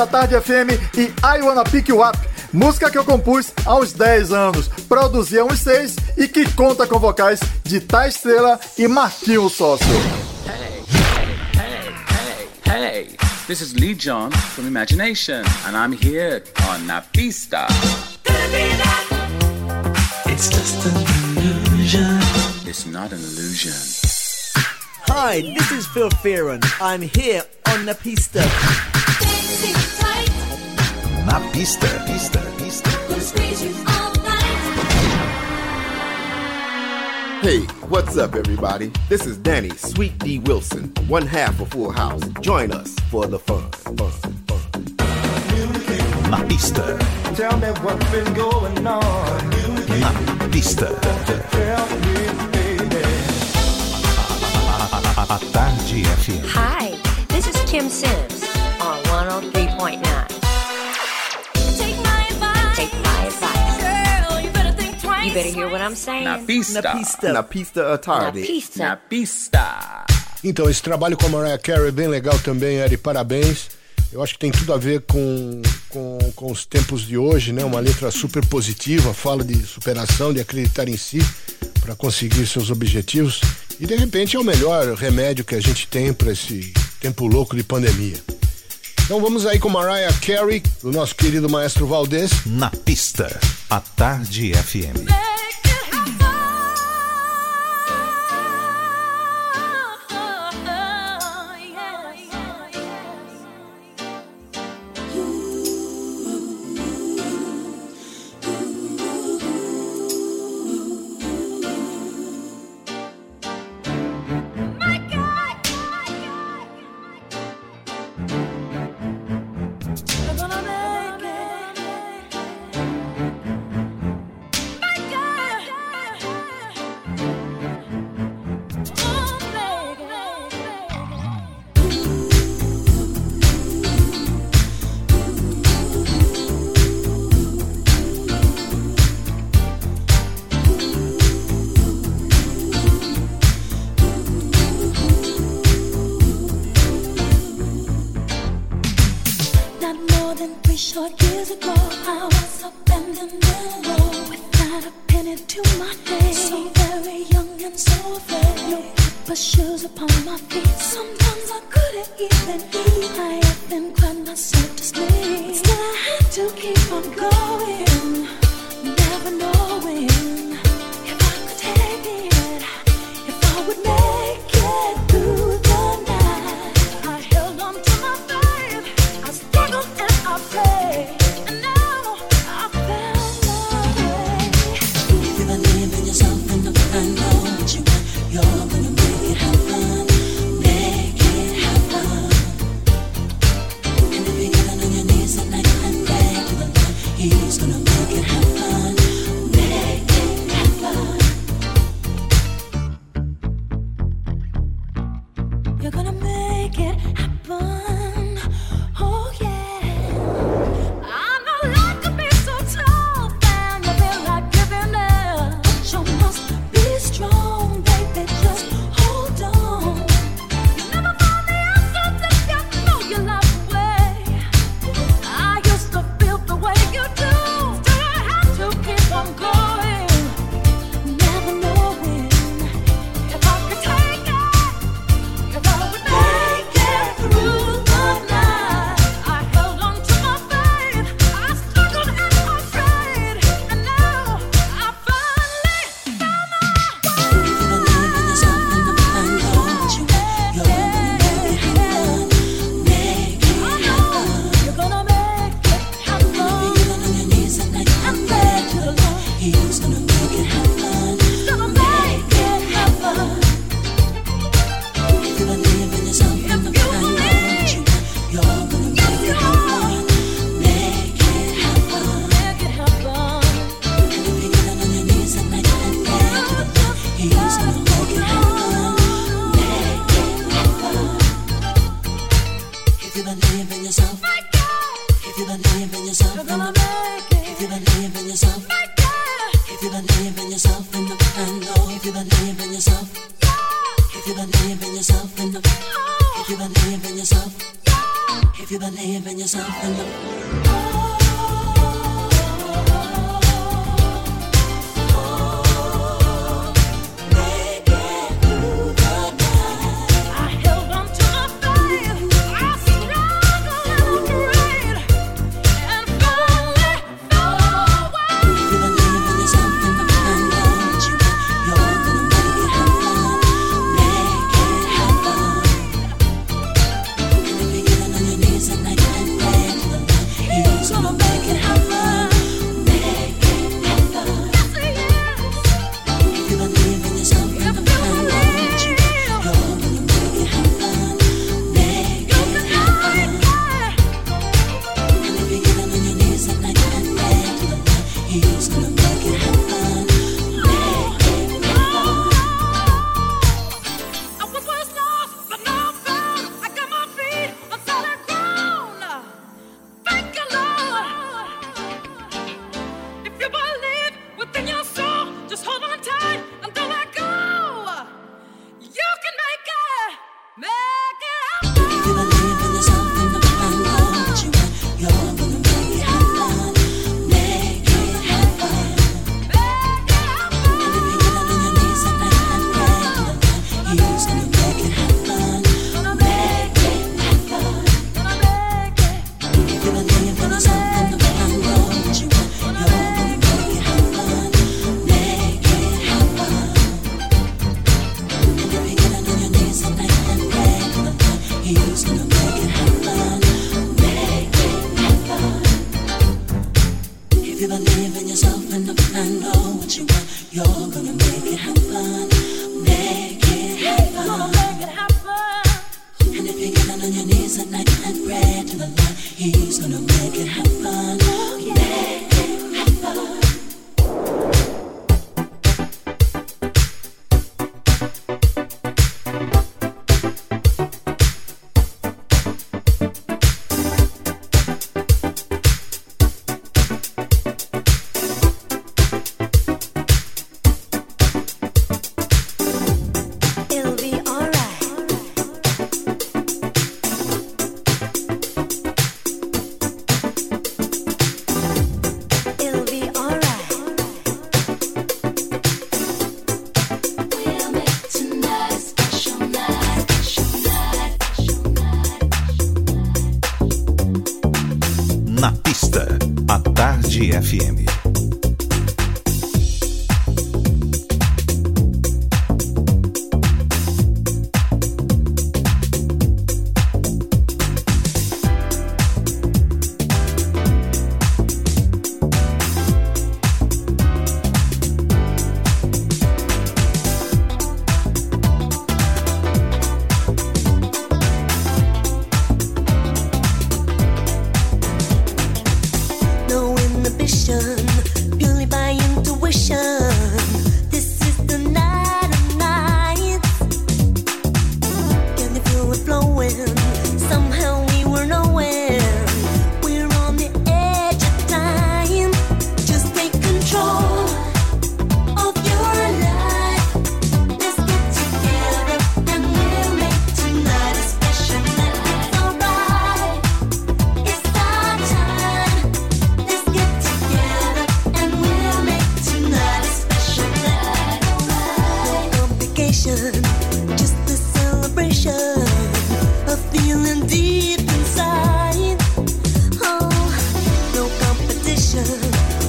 Pista 0.00 0.06
Tarde 0.06 0.40
FM 0.40 0.70
e 0.96 1.12
I 1.22 1.42
Wanna 1.42 1.62
Pick 1.64 1.90
You 1.90 2.02
Up. 2.02 2.16
Música 2.52 2.90
que 2.90 2.96
eu 2.96 3.04
compus 3.04 3.52
aos 3.66 3.92
10 3.92 4.32
anos, 4.32 4.68
produzi 4.88 5.38
há 5.38 5.44
uns 5.44 5.60
6 5.60 5.96
e 6.16 6.26
que 6.26 6.50
conta 6.52 6.86
com 6.86 6.98
vocais 6.98 7.40
de 7.64 7.80
Tá 7.80 8.08
Estrela 8.08 8.58
e 8.78 8.88
Marquinho 8.88 9.48
Sócio. 9.50 9.86
Hey, 12.64 13.14
this 13.46 13.60
is 13.60 13.74
Lee 13.74 13.94
John 13.94 14.30
from 14.30 14.66
Imagination, 14.66 15.42
and 15.66 15.76
I'm 15.76 15.92
here 15.92 16.44
on 16.70 16.86
Na 16.86 17.02
Pista. 17.02 17.66
It's 20.26 20.48
just 20.48 20.86
an 20.86 20.94
illusion. 21.36 22.20
It's 22.66 22.86
not 22.86 23.12
an 23.12 23.18
illusion. 23.18 23.74
Hi, 25.08 25.42
this 25.42 25.72
is 25.72 25.86
Phil 25.88 26.08
Fearon. 26.08 26.62
I'm 26.80 27.02
here 27.02 27.42
on 27.74 27.84
the 27.84 27.94
pista. 27.94 28.40
Na 31.30 31.38
pista, 31.52 31.86
pista, 32.06 32.40
pista. 32.58 32.90
Hey, 37.40 37.60
what's 37.88 38.16
up, 38.16 38.34
everybody? 38.34 38.90
This 39.08 39.26
is 39.26 39.36
Danny 39.36 39.70
Sweet 39.70 40.18
D 40.18 40.40
Wilson, 40.40 40.92
one 41.06 41.24
half 41.24 41.60
of 41.60 41.68
Full 41.68 41.92
House. 41.92 42.22
Join 42.40 42.72
us 42.72 42.96
for 43.12 43.26
the 43.28 43.38
fun. 43.38 43.70
fun, 43.70 43.96
fun. 43.96 44.20
Na 46.30 46.42
pista, 46.48 46.98
Tell 47.36 47.56
me 47.58 47.68
what's 47.84 48.10
been 48.10 48.34
going 48.34 48.59
what 65.80 65.92
I'm 65.92 65.96
saying. 65.96 66.24
Na 66.24 66.38
pista. 66.38 66.82
Na 66.82 66.94
pista. 66.94 67.32
Na 67.32 67.42
pista 67.42 67.94
à 67.94 67.98
tarde. 67.98 68.40
Na 68.40 68.46
pista. 68.46 68.88
Na 68.88 68.96
pista. 68.96 70.06
Então, 70.44 70.70
esse 70.70 70.82
trabalho 70.82 71.16
com 71.16 71.26
a 71.26 71.28
Mariah 71.28 71.58
Carey 71.58 71.88
é 71.88 71.92
bem 71.92 72.08
legal 72.08 72.38
também, 72.38 72.76
Eri, 72.76 72.96
parabéns. 72.96 73.68
Eu 74.12 74.22
acho 74.22 74.34
que 74.34 74.40
tem 74.40 74.50
tudo 74.50 74.72
a 74.72 74.76
ver 74.76 75.02
com, 75.02 75.62
com, 75.88 76.18
com 76.34 76.50
os 76.50 76.66
tempos 76.66 77.02
de 77.02 77.16
hoje, 77.16 77.52
né? 77.52 77.64
Uma 77.64 77.78
letra 77.78 78.10
super 78.10 78.44
positiva, 78.46 79.14
fala 79.14 79.44
de 79.44 79.56
superação, 79.64 80.32
de 80.32 80.40
acreditar 80.40 80.88
em 80.88 80.96
si 80.96 81.20
para 81.80 81.94
conseguir 81.94 82.46
seus 82.46 82.70
objetivos. 82.70 83.40
E 83.78 83.86
de 83.86 83.94
repente 83.94 84.36
é 84.36 84.40
o 84.40 84.44
melhor 84.44 84.94
remédio 84.94 85.44
que 85.44 85.54
a 85.54 85.60
gente 85.60 85.86
tem 85.86 86.12
para 86.12 86.32
esse 86.32 86.72
tempo 87.00 87.26
louco 87.26 87.54
de 87.54 87.62
pandemia. 87.62 88.16
Então 89.04 89.20
vamos 89.20 89.46
aí 89.46 89.58
com 89.58 89.68
Mariah 89.68 90.12
Carey, 90.20 90.62
do 90.82 90.90
nosso 90.90 91.14
querido 91.14 91.48
maestro 91.48 91.86
Valdez. 91.86 92.44
Na 92.46 92.70
pista, 92.70 93.38
a 93.68 93.80
Tarde 93.80 94.52
FM. 94.54 95.29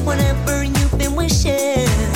Whatever 0.05 0.63
you've 0.63 0.97
been 0.97 1.15
wishing 1.15 2.10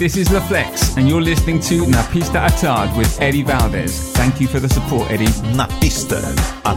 This 0.00 0.16
is 0.16 0.28
LaFlex, 0.28 0.96
and 0.96 1.06
you're 1.06 1.20
listening 1.20 1.60
to 1.60 1.82
Napista 1.82 2.46
Atard 2.46 2.96
with 2.96 3.20
Eddie 3.20 3.42
Valdez. 3.42 4.10
Thank 4.14 4.40
you 4.40 4.48
for 4.48 4.58
the 4.58 4.66
support, 4.66 5.10
Eddie. 5.10 5.28
Napista 5.54 5.78
Pista 5.78 6.16
à 6.64 6.74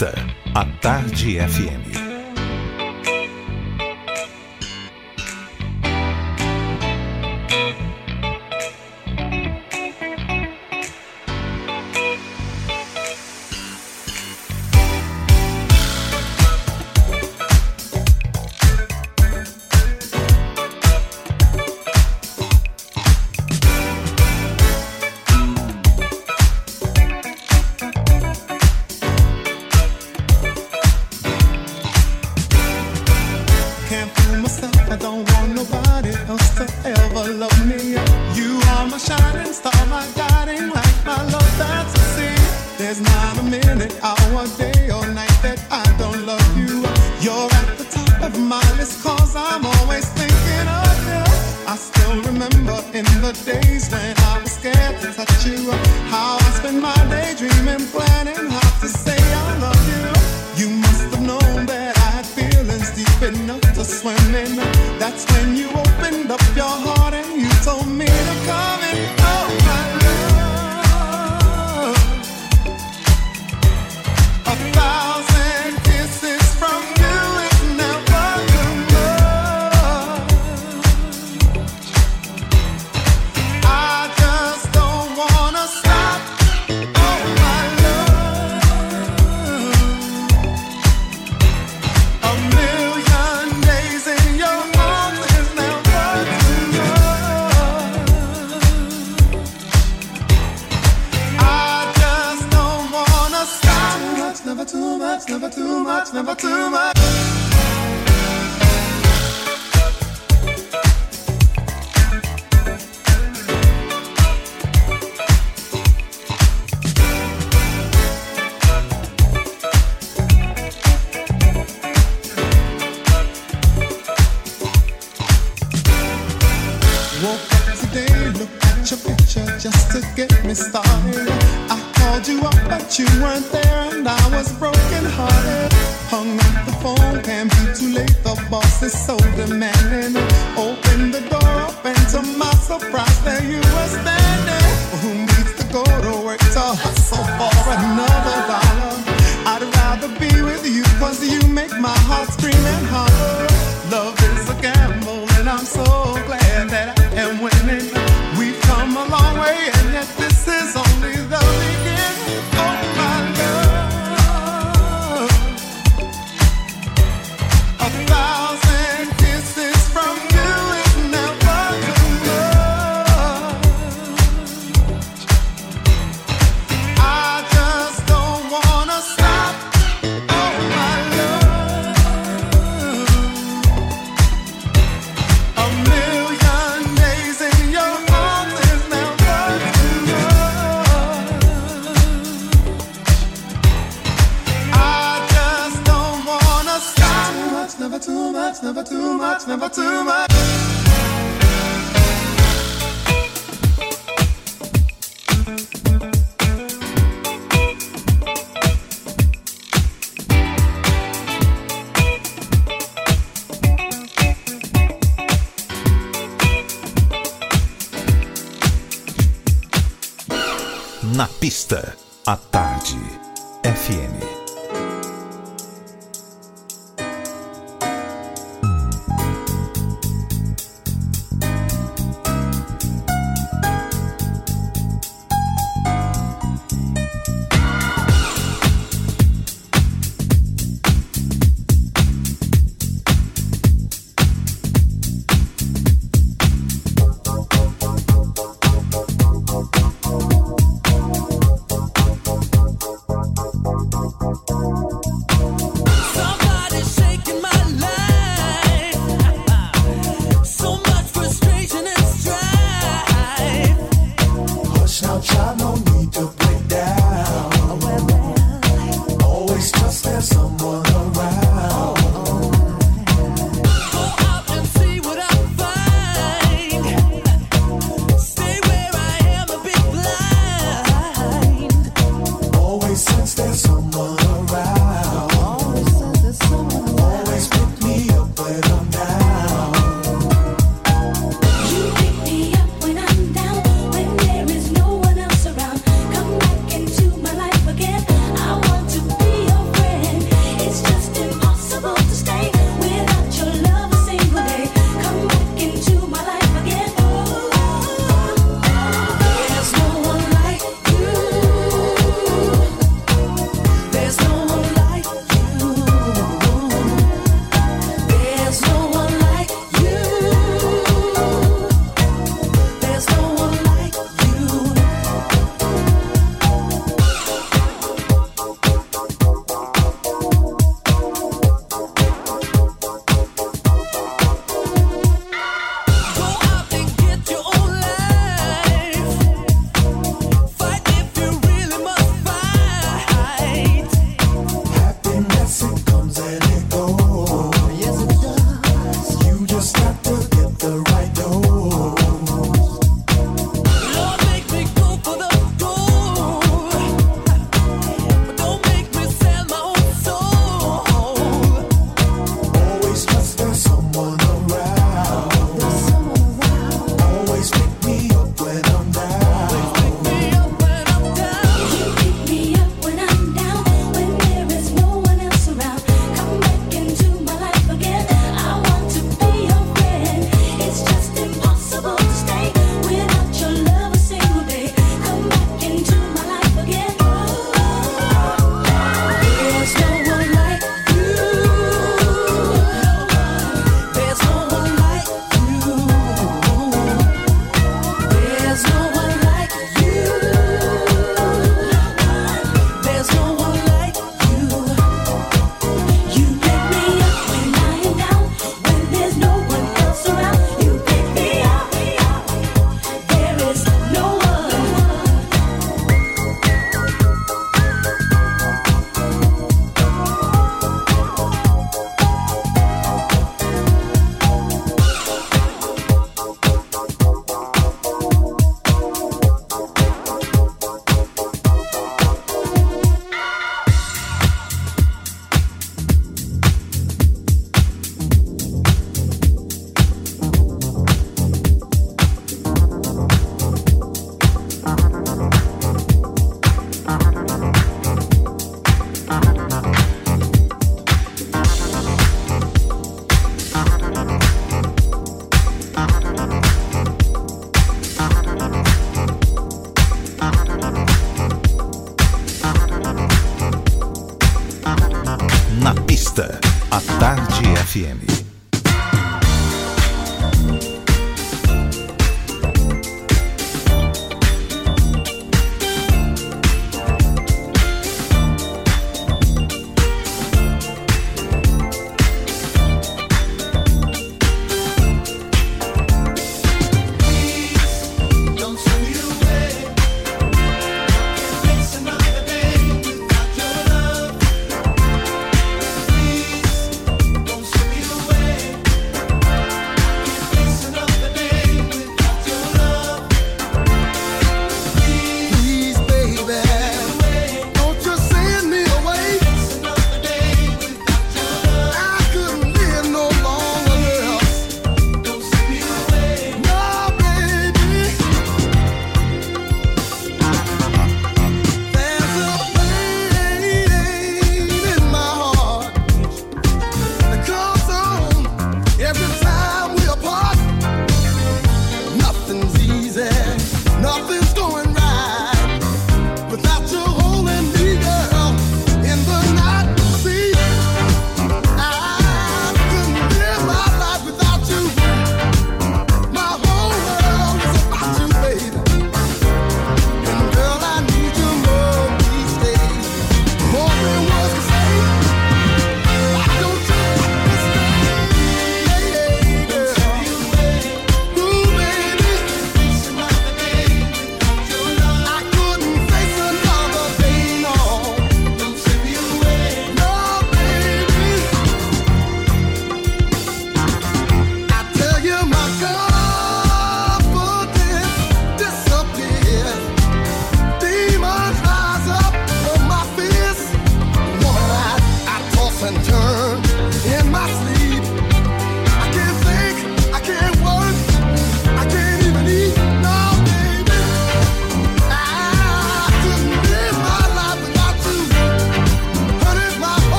A 0.00 0.64
Tarde 0.80 1.40
FM. 1.40 1.87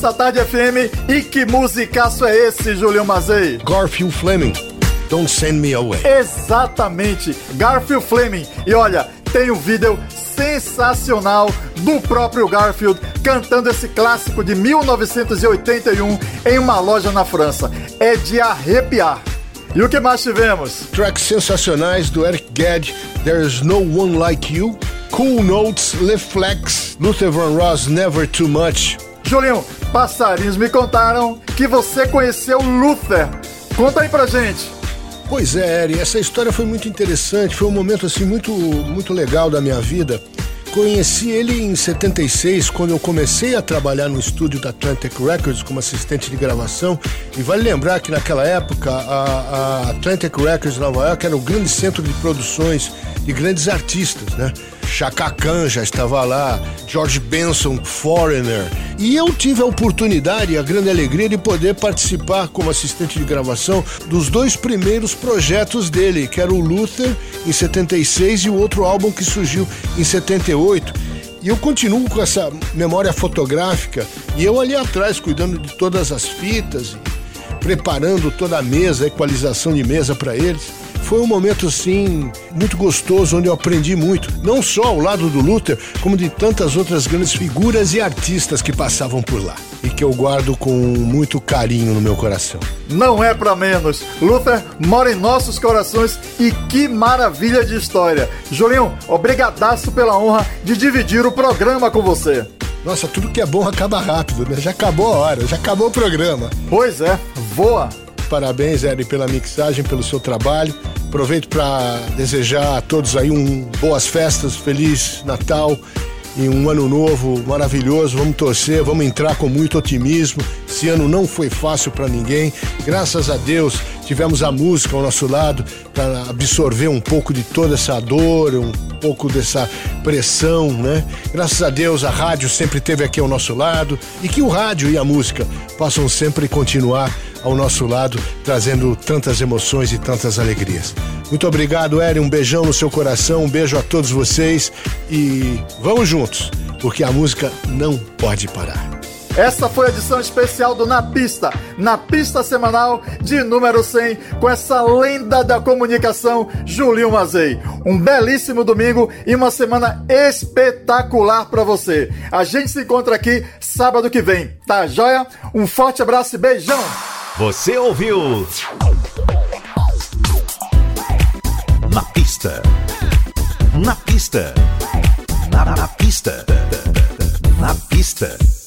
Pista 0.00 0.14
Tarde 0.14 0.40
FM. 0.42 1.10
E 1.10 1.20
que 1.20 1.44
musicaço 1.44 2.24
é 2.24 2.34
esse, 2.34 2.74
Julião 2.74 3.04
Mazei? 3.04 3.58
Garfield 3.58 4.10
Fleming, 4.14 4.54
Don't 5.10 5.30
Send 5.30 5.60
Me 5.60 5.74
Away. 5.74 6.00
Exatamente, 6.02 7.36
Garfield 7.56 8.06
Fleming. 8.06 8.46
E 8.66 8.72
olha, 8.72 9.06
tem 9.30 9.50
um 9.50 9.56
vídeo 9.56 9.98
sensacional 10.08 11.50
do 11.80 12.00
próprio 12.00 12.48
Garfield 12.48 12.98
cantando 13.22 13.68
esse 13.68 13.88
clássico 13.88 14.42
de 14.42 14.54
1981 14.54 16.18
em 16.46 16.58
uma 16.58 16.80
loja 16.80 17.12
na 17.12 17.26
França. 17.26 17.70
É 18.00 18.16
de 18.16 18.40
arrepiar. 18.40 19.22
E 19.74 19.82
o 19.82 19.88
que 19.88 20.00
mais 20.00 20.22
tivemos? 20.22 20.86
Tracks 20.92 21.24
sensacionais 21.24 22.08
do 22.08 22.24
Eric 22.24 22.46
Gadd, 22.54 22.94
There's 23.22 23.60
No 23.60 23.80
One 23.80 24.16
Like 24.16 24.56
You, 24.56 24.78
Cool 25.10 25.42
Notes, 25.42 25.94
Live 26.00 26.24
Flex, 26.24 26.96
Luther 26.98 27.30
Van 27.30 27.54
Ross, 27.54 27.86
Never 27.86 28.26
Too 28.26 28.48
Much. 28.48 28.96
Julinho, 29.24 29.62
passarinhos 29.92 30.56
me 30.56 30.68
contaram 30.68 31.38
que 31.56 31.66
você 31.66 32.06
conheceu 32.06 32.60
Luther. 32.60 33.28
Conta 33.76 34.02
aí 34.02 34.08
pra 34.08 34.26
gente. 34.26 34.70
Pois 35.28 35.54
é, 35.54 35.84
Eri, 35.84 35.98
essa 35.98 36.18
história 36.18 36.52
foi 36.52 36.64
muito 36.64 36.88
interessante, 36.88 37.54
foi 37.54 37.68
um 37.68 37.72
momento 37.72 38.06
assim 38.06 38.24
muito, 38.24 38.50
muito 38.52 39.12
legal 39.12 39.48
da 39.48 39.60
minha 39.60 39.80
vida. 39.80 40.20
Conheci 40.72 41.30
ele 41.30 41.60
em 41.60 41.74
76, 41.74 42.70
quando 42.70 42.90
eu 42.90 42.98
comecei 42.98 43.56
a 43.56 43.62
trabalhar 43.62 44.08
no 44.08 44.20
estúdio 44.20 44.60
da 44.60 44.70
Atlantic 44.70 45.12
Records 45.18 45.64
como 45.64 45.80
assistente 45.80 46.30
de 46.30 46.36
gravação. 46.36 46.98
E 47.36 47.42
vale 47.42 47.62
lembrar 47.62 47.98
que 47.98 48.10
naquela 48.10 48.46
época 48.46 48.90
a, 48.90 49.24
a 49.86 49.90
Atlantic 49.90 50.36
Records 50.36 50.78
Nova 50.78 51.08
York 51.08 51.26
era 51.26 51.36
o 51.36 51.40
grande 51.40 51.68
centro 51.68 52.02
de 52.02 52.12
produções 52.14 52.92
de 53.24 53.32
grandes 53.32 53.68
artistas, 53.68 54.32
né? 54.36 54.52
Chaka 54.90 55.30
Khan 55.30 55.68
já 55.68 55.82
estava 55.82 56.24
lá, 56.24 56.60
George 56.86 57.20
Benson, 57.20 57.78
Foreigner. 57.82 58.68
E 58.98 59.14
eu 59.16 59.32
tive 59.32 59.62
a 59.62 59.64
oportunidade 59.64 60.52
e 60.52 60.58
a 60.58 60.62
grande 60.62 60.90
alegria 60.90 61.28
de 61.28 61.38
poder 61.38 61.74
participar 61.76 62.48
como 62.48 62.68
assistente 62.68 63.18
de 63.18 63.24
gravação 63.24 63.82
dos 64.06 64.28
dois 64.28 64.56
primeiros 64.56 65.14
projetos 65.14 65.88
dele, 65.88 66.26
que 66.26 66.40
era 66.40 66.52
o 66.52 66.60
Luther 66.60 67.16
em 67.46 67.52
76 67.52 68.40
e 68.40 68.50
o 68.50 68.54
outro 68.54 68.84
álbum 68.84 69.10
que 69.10 69.24
surgiu 69.24 69.66
em 69.96 70.04
78. 70.04 70.92
E 71.40 71.48
eu 71.48 71.56
continuo 71.56 72.10
com 72.10 72.20
essa 72.20 72.50
memória 72.74 73.12
fotográfica 73.12 74.06
e 74.36 74.44
eu 74.44 74.60
ali 74.60 74.74
atrás 74.74 75.18
cuidando 75.18 75.58
de 75.58 75.72
todas 75.76 76.12
as 76.12 76.26
fitas, 76.26 76.96
preparando 77.60 78.30
toda 78.30 78.58
a 78.58 78.62
mesa, 78.62 79.06
equalização 79.06 79.72
de 79.72 79.84
mesa 79.84 80.14
para 80.14 80.36
eles. 80.36 80.79
Foi 81.10 81.20
um 81.20 81.26
momento 81.26 81.66
assim 81.66 82.30
muito 82.52 82.76
gostoso 82.76 83.36
onde 83.36 83.48
eu 83.48 83.52
aprendi 83.52 83.96
muito, 83.96 84.32
não 84.44 84.62
só 84.62 84.84
ao 84.84 85.00
lado 85.00 85.28
do 85.28 85.40
Luther, 85.40 85.76
como 86.00 86.16
de 86.16 86.28
tantas 86.28 86.76
outras 86.76 87.08
grandes 87.08 87.32
figuras 87.32 87.92
e 87.94 88.00
artistas 88.00 88.62
que 88.62 88.72
passavam 88.72 89.20
por 89.20 89.44
lá 89.44 89.56
e 89.82 89.88
que 89.88 90.04
eu 90.04 90.14
guardo 90.14 90.56
com 90.56 90.70
muito 90.70 91.40
carinho 91.40 91.94
no 91.94 92.00
meu 92.00 92.14
coração. 92.14 92.60
Não 92.88 93.24
é 93.24 93.34
pra 93.34 93.56
menos. 93.56 94.04
Luther 94.22 94.62
mora 94.78 95.10
em 95.10 95.16
nossos 95.16 95.58
corações 95.58 96.16
e 96.38 96.52
que 96.68 96.86
maravilha 96.86 97.64
de 97.64 97.74
história. 97.74 98.30
Julinho, 98.48 98.96
obrigadaço 99.08 99.90
pela 99.90 100.16
honra 100.16 100.46
de 100.62 100.76
dividir 100.76 101.26
o 101.26 101.32
programa 101.32 101.90
com 101.90 102.02
você. 102.02 102.46
Nossa, 102.84 103.08
tudo 103.08 103.30
que 103.30 103.40
é 103.40 103.46
bom 103.46 103.66
acaba 103.66 104.00
rápido, 104.00 104.48
né? 104.48 104.60
Já 104.60 104.70
acabou 104.70 105.12
a 105.12 105.16
hora, 105.16 105.44
já 105.44 105.56
acabou 105.56 105.88
o 105.88 105.90
programa. 105.90 106.48
Pois 106.68 107.00
é, 107.00 107.18
voa. 107.52 107.88
Parabéns, 108.30 108.84
Eri, 108.84 109.04
pela 109.04 109.26
mixagem, 109.26 109.82
pelo 109.82 110.04
seu 110.04 110.20
trabalho. 110.20 110.72
Aproveito 111.08 111.48
para 111.48 111.96
desejar 112.16 112.78
a 112.78 112.80
todos 112.80 113.16
aí 113.16 113.28
um 113.28 113.62
boas 113.80 114.06
festas, 114.06 114.54
feliz 114.54 115.24
Natal 115.24 115.76
e 116.36 116.48
um 116.48 116.70
ano 116.70 116.88
novo 116.88 117.42
maravilhoso. 117.44 118.16
Vamos 118.16 118.36
torcer, 118.36 118.84
vamos 118.84 119.04
entrar 119.04 119.34
com 119.34 119.48
muito 119.48 119.76
otimismo. 119.76 120.40
Esse 120.68 120.88
ano 120.88 121.08
não 121.08 121.26
foi 121.26 121.50
fácil 121.50 121.90
para 121.90 122.06
ninguém. 122.06 122.52
Graças 122.86 123.28
a 123.28 123.36
Deus 123.36 123.80
tivemos 124.04 124.42
a 124.42 124.50
música 124.50 124.96
ao 124.96 125.02
nosso 125.02 125.26
lado 125.26 125.64
para 125.94 126.22
absorver 126.28 126.88
um 126.88 127.00
pouco 127.00 127.32
de 127.32 127.42
toda 127.42 127.74
essa 127.74 128.00
dor, 128.00 128.54
um 128.54 128.72
pouco 129.00 129.28
dessa 129.28 129.68
pressão, 130.02 130.72
né? 130.72 131.04
Graças 131.32 131.62
a 131.62 131.70
Deus 131.70 132.04
a 132.04 132.10
rádio 132.10 132.48
sempre 132.48 132.78
esteve 132.78 133.04
aqui 133.04 133.20
ao 133.20 133.28
nosso 133.28 133.54
lado 133.54 133.98
e 134.22 134.28
que 134.28 134.42
o 134.42 134.48
rádio 134.48 134.90
e 134.90 134.98
a 134.98 135.04
música 135.04 135.46
possam 135.78 136.08
sempre 136.08 136.48
continuar 136.48 137.14
ao 137.42 137.54
nosso 137.54 137.86
lado, 137.86 138.20
trazendo 138.44 138.94
tantas 138.94 139.40
emoções 139.40 139.92
e 139.92 139.98
tantas 139.98 140.38
alegrias. 140.38 140.94
Muito 141.30 141.46
obrigado, 141.46 142.02
Eri. 142.02 142.20
Um 142.20 142.28
beijão 142.28 142.64
no 142.64 142.72
seu 142.72 142.90
coração, 142.90 143.44
um 143.44 143.48
beijo 143.48 143.78
a 143.78 143.82
todos 143.82 144.10
vocês 144.10 144.72
e 145.10 145.60
vamos 145.80 146.08
juntos, 146.08 146.50
porque 146.80 147.02
a 147.02 147.10
música 147.10 147.50
não 147.68 147.96
pode 147.96 148.48
parar. 148.48 148.99
Essa 149.36 149.68
foi 149.68 149.86
a 149.86 149.90
edição 149.90 150.20
especial 150.20 150.74
do 150.74 150.84
Na 150.84 151.02
Pista, 151.02 151.50
na 151.78 151.96
pista 151.96 152.42
semanal 152.42 153.00
de 153.22 153.42
número 153.42 153.82
100, 153.82 154.16
com 154.40 154.48
essa 154.48 154.82
lenda 154.82 155.44
da 155.44 155.60
comunicação, 155.60 156.48
Julinho 156.66 157.12
Mazei. 157.12 157.60
Um 157.86 157.98
belíssimo 157.98 158.64
domingo 158.64 159.10
e 159.26 159.34
uma 159.34 159.50
semana 159.50 160.04
espetacular 160.08 161.46
para 161.46 161.62
você. 161.62 162.12
A 162.30 162.42
gente 162.44 162.70
se 162.70 162.82
encontra 162.82 163.14
aqui 163.14 163.44
sábado 163.60 164.10
que 164.10 164.20
vem, 164.20 164.48
tá 164.66 164.86
joia? 164.86 165.26
Um 165.54 165.66
forte 165.66 166.02
abraço 166.02 166.34
e 166.34 166.38
beijão! 166.38 166.80
Você 167.38 167.78
ouviu? 167.78 168.46
Na 171.92 172.02
pista. 172.12 172.62
Na 173.74 173.94
pista. 173.94 174.54
Na, 175.50 175.64
na 175.64 175.88
pista. 175.88 176.44
Na 177.58 177.74
pista. 177.88 178.59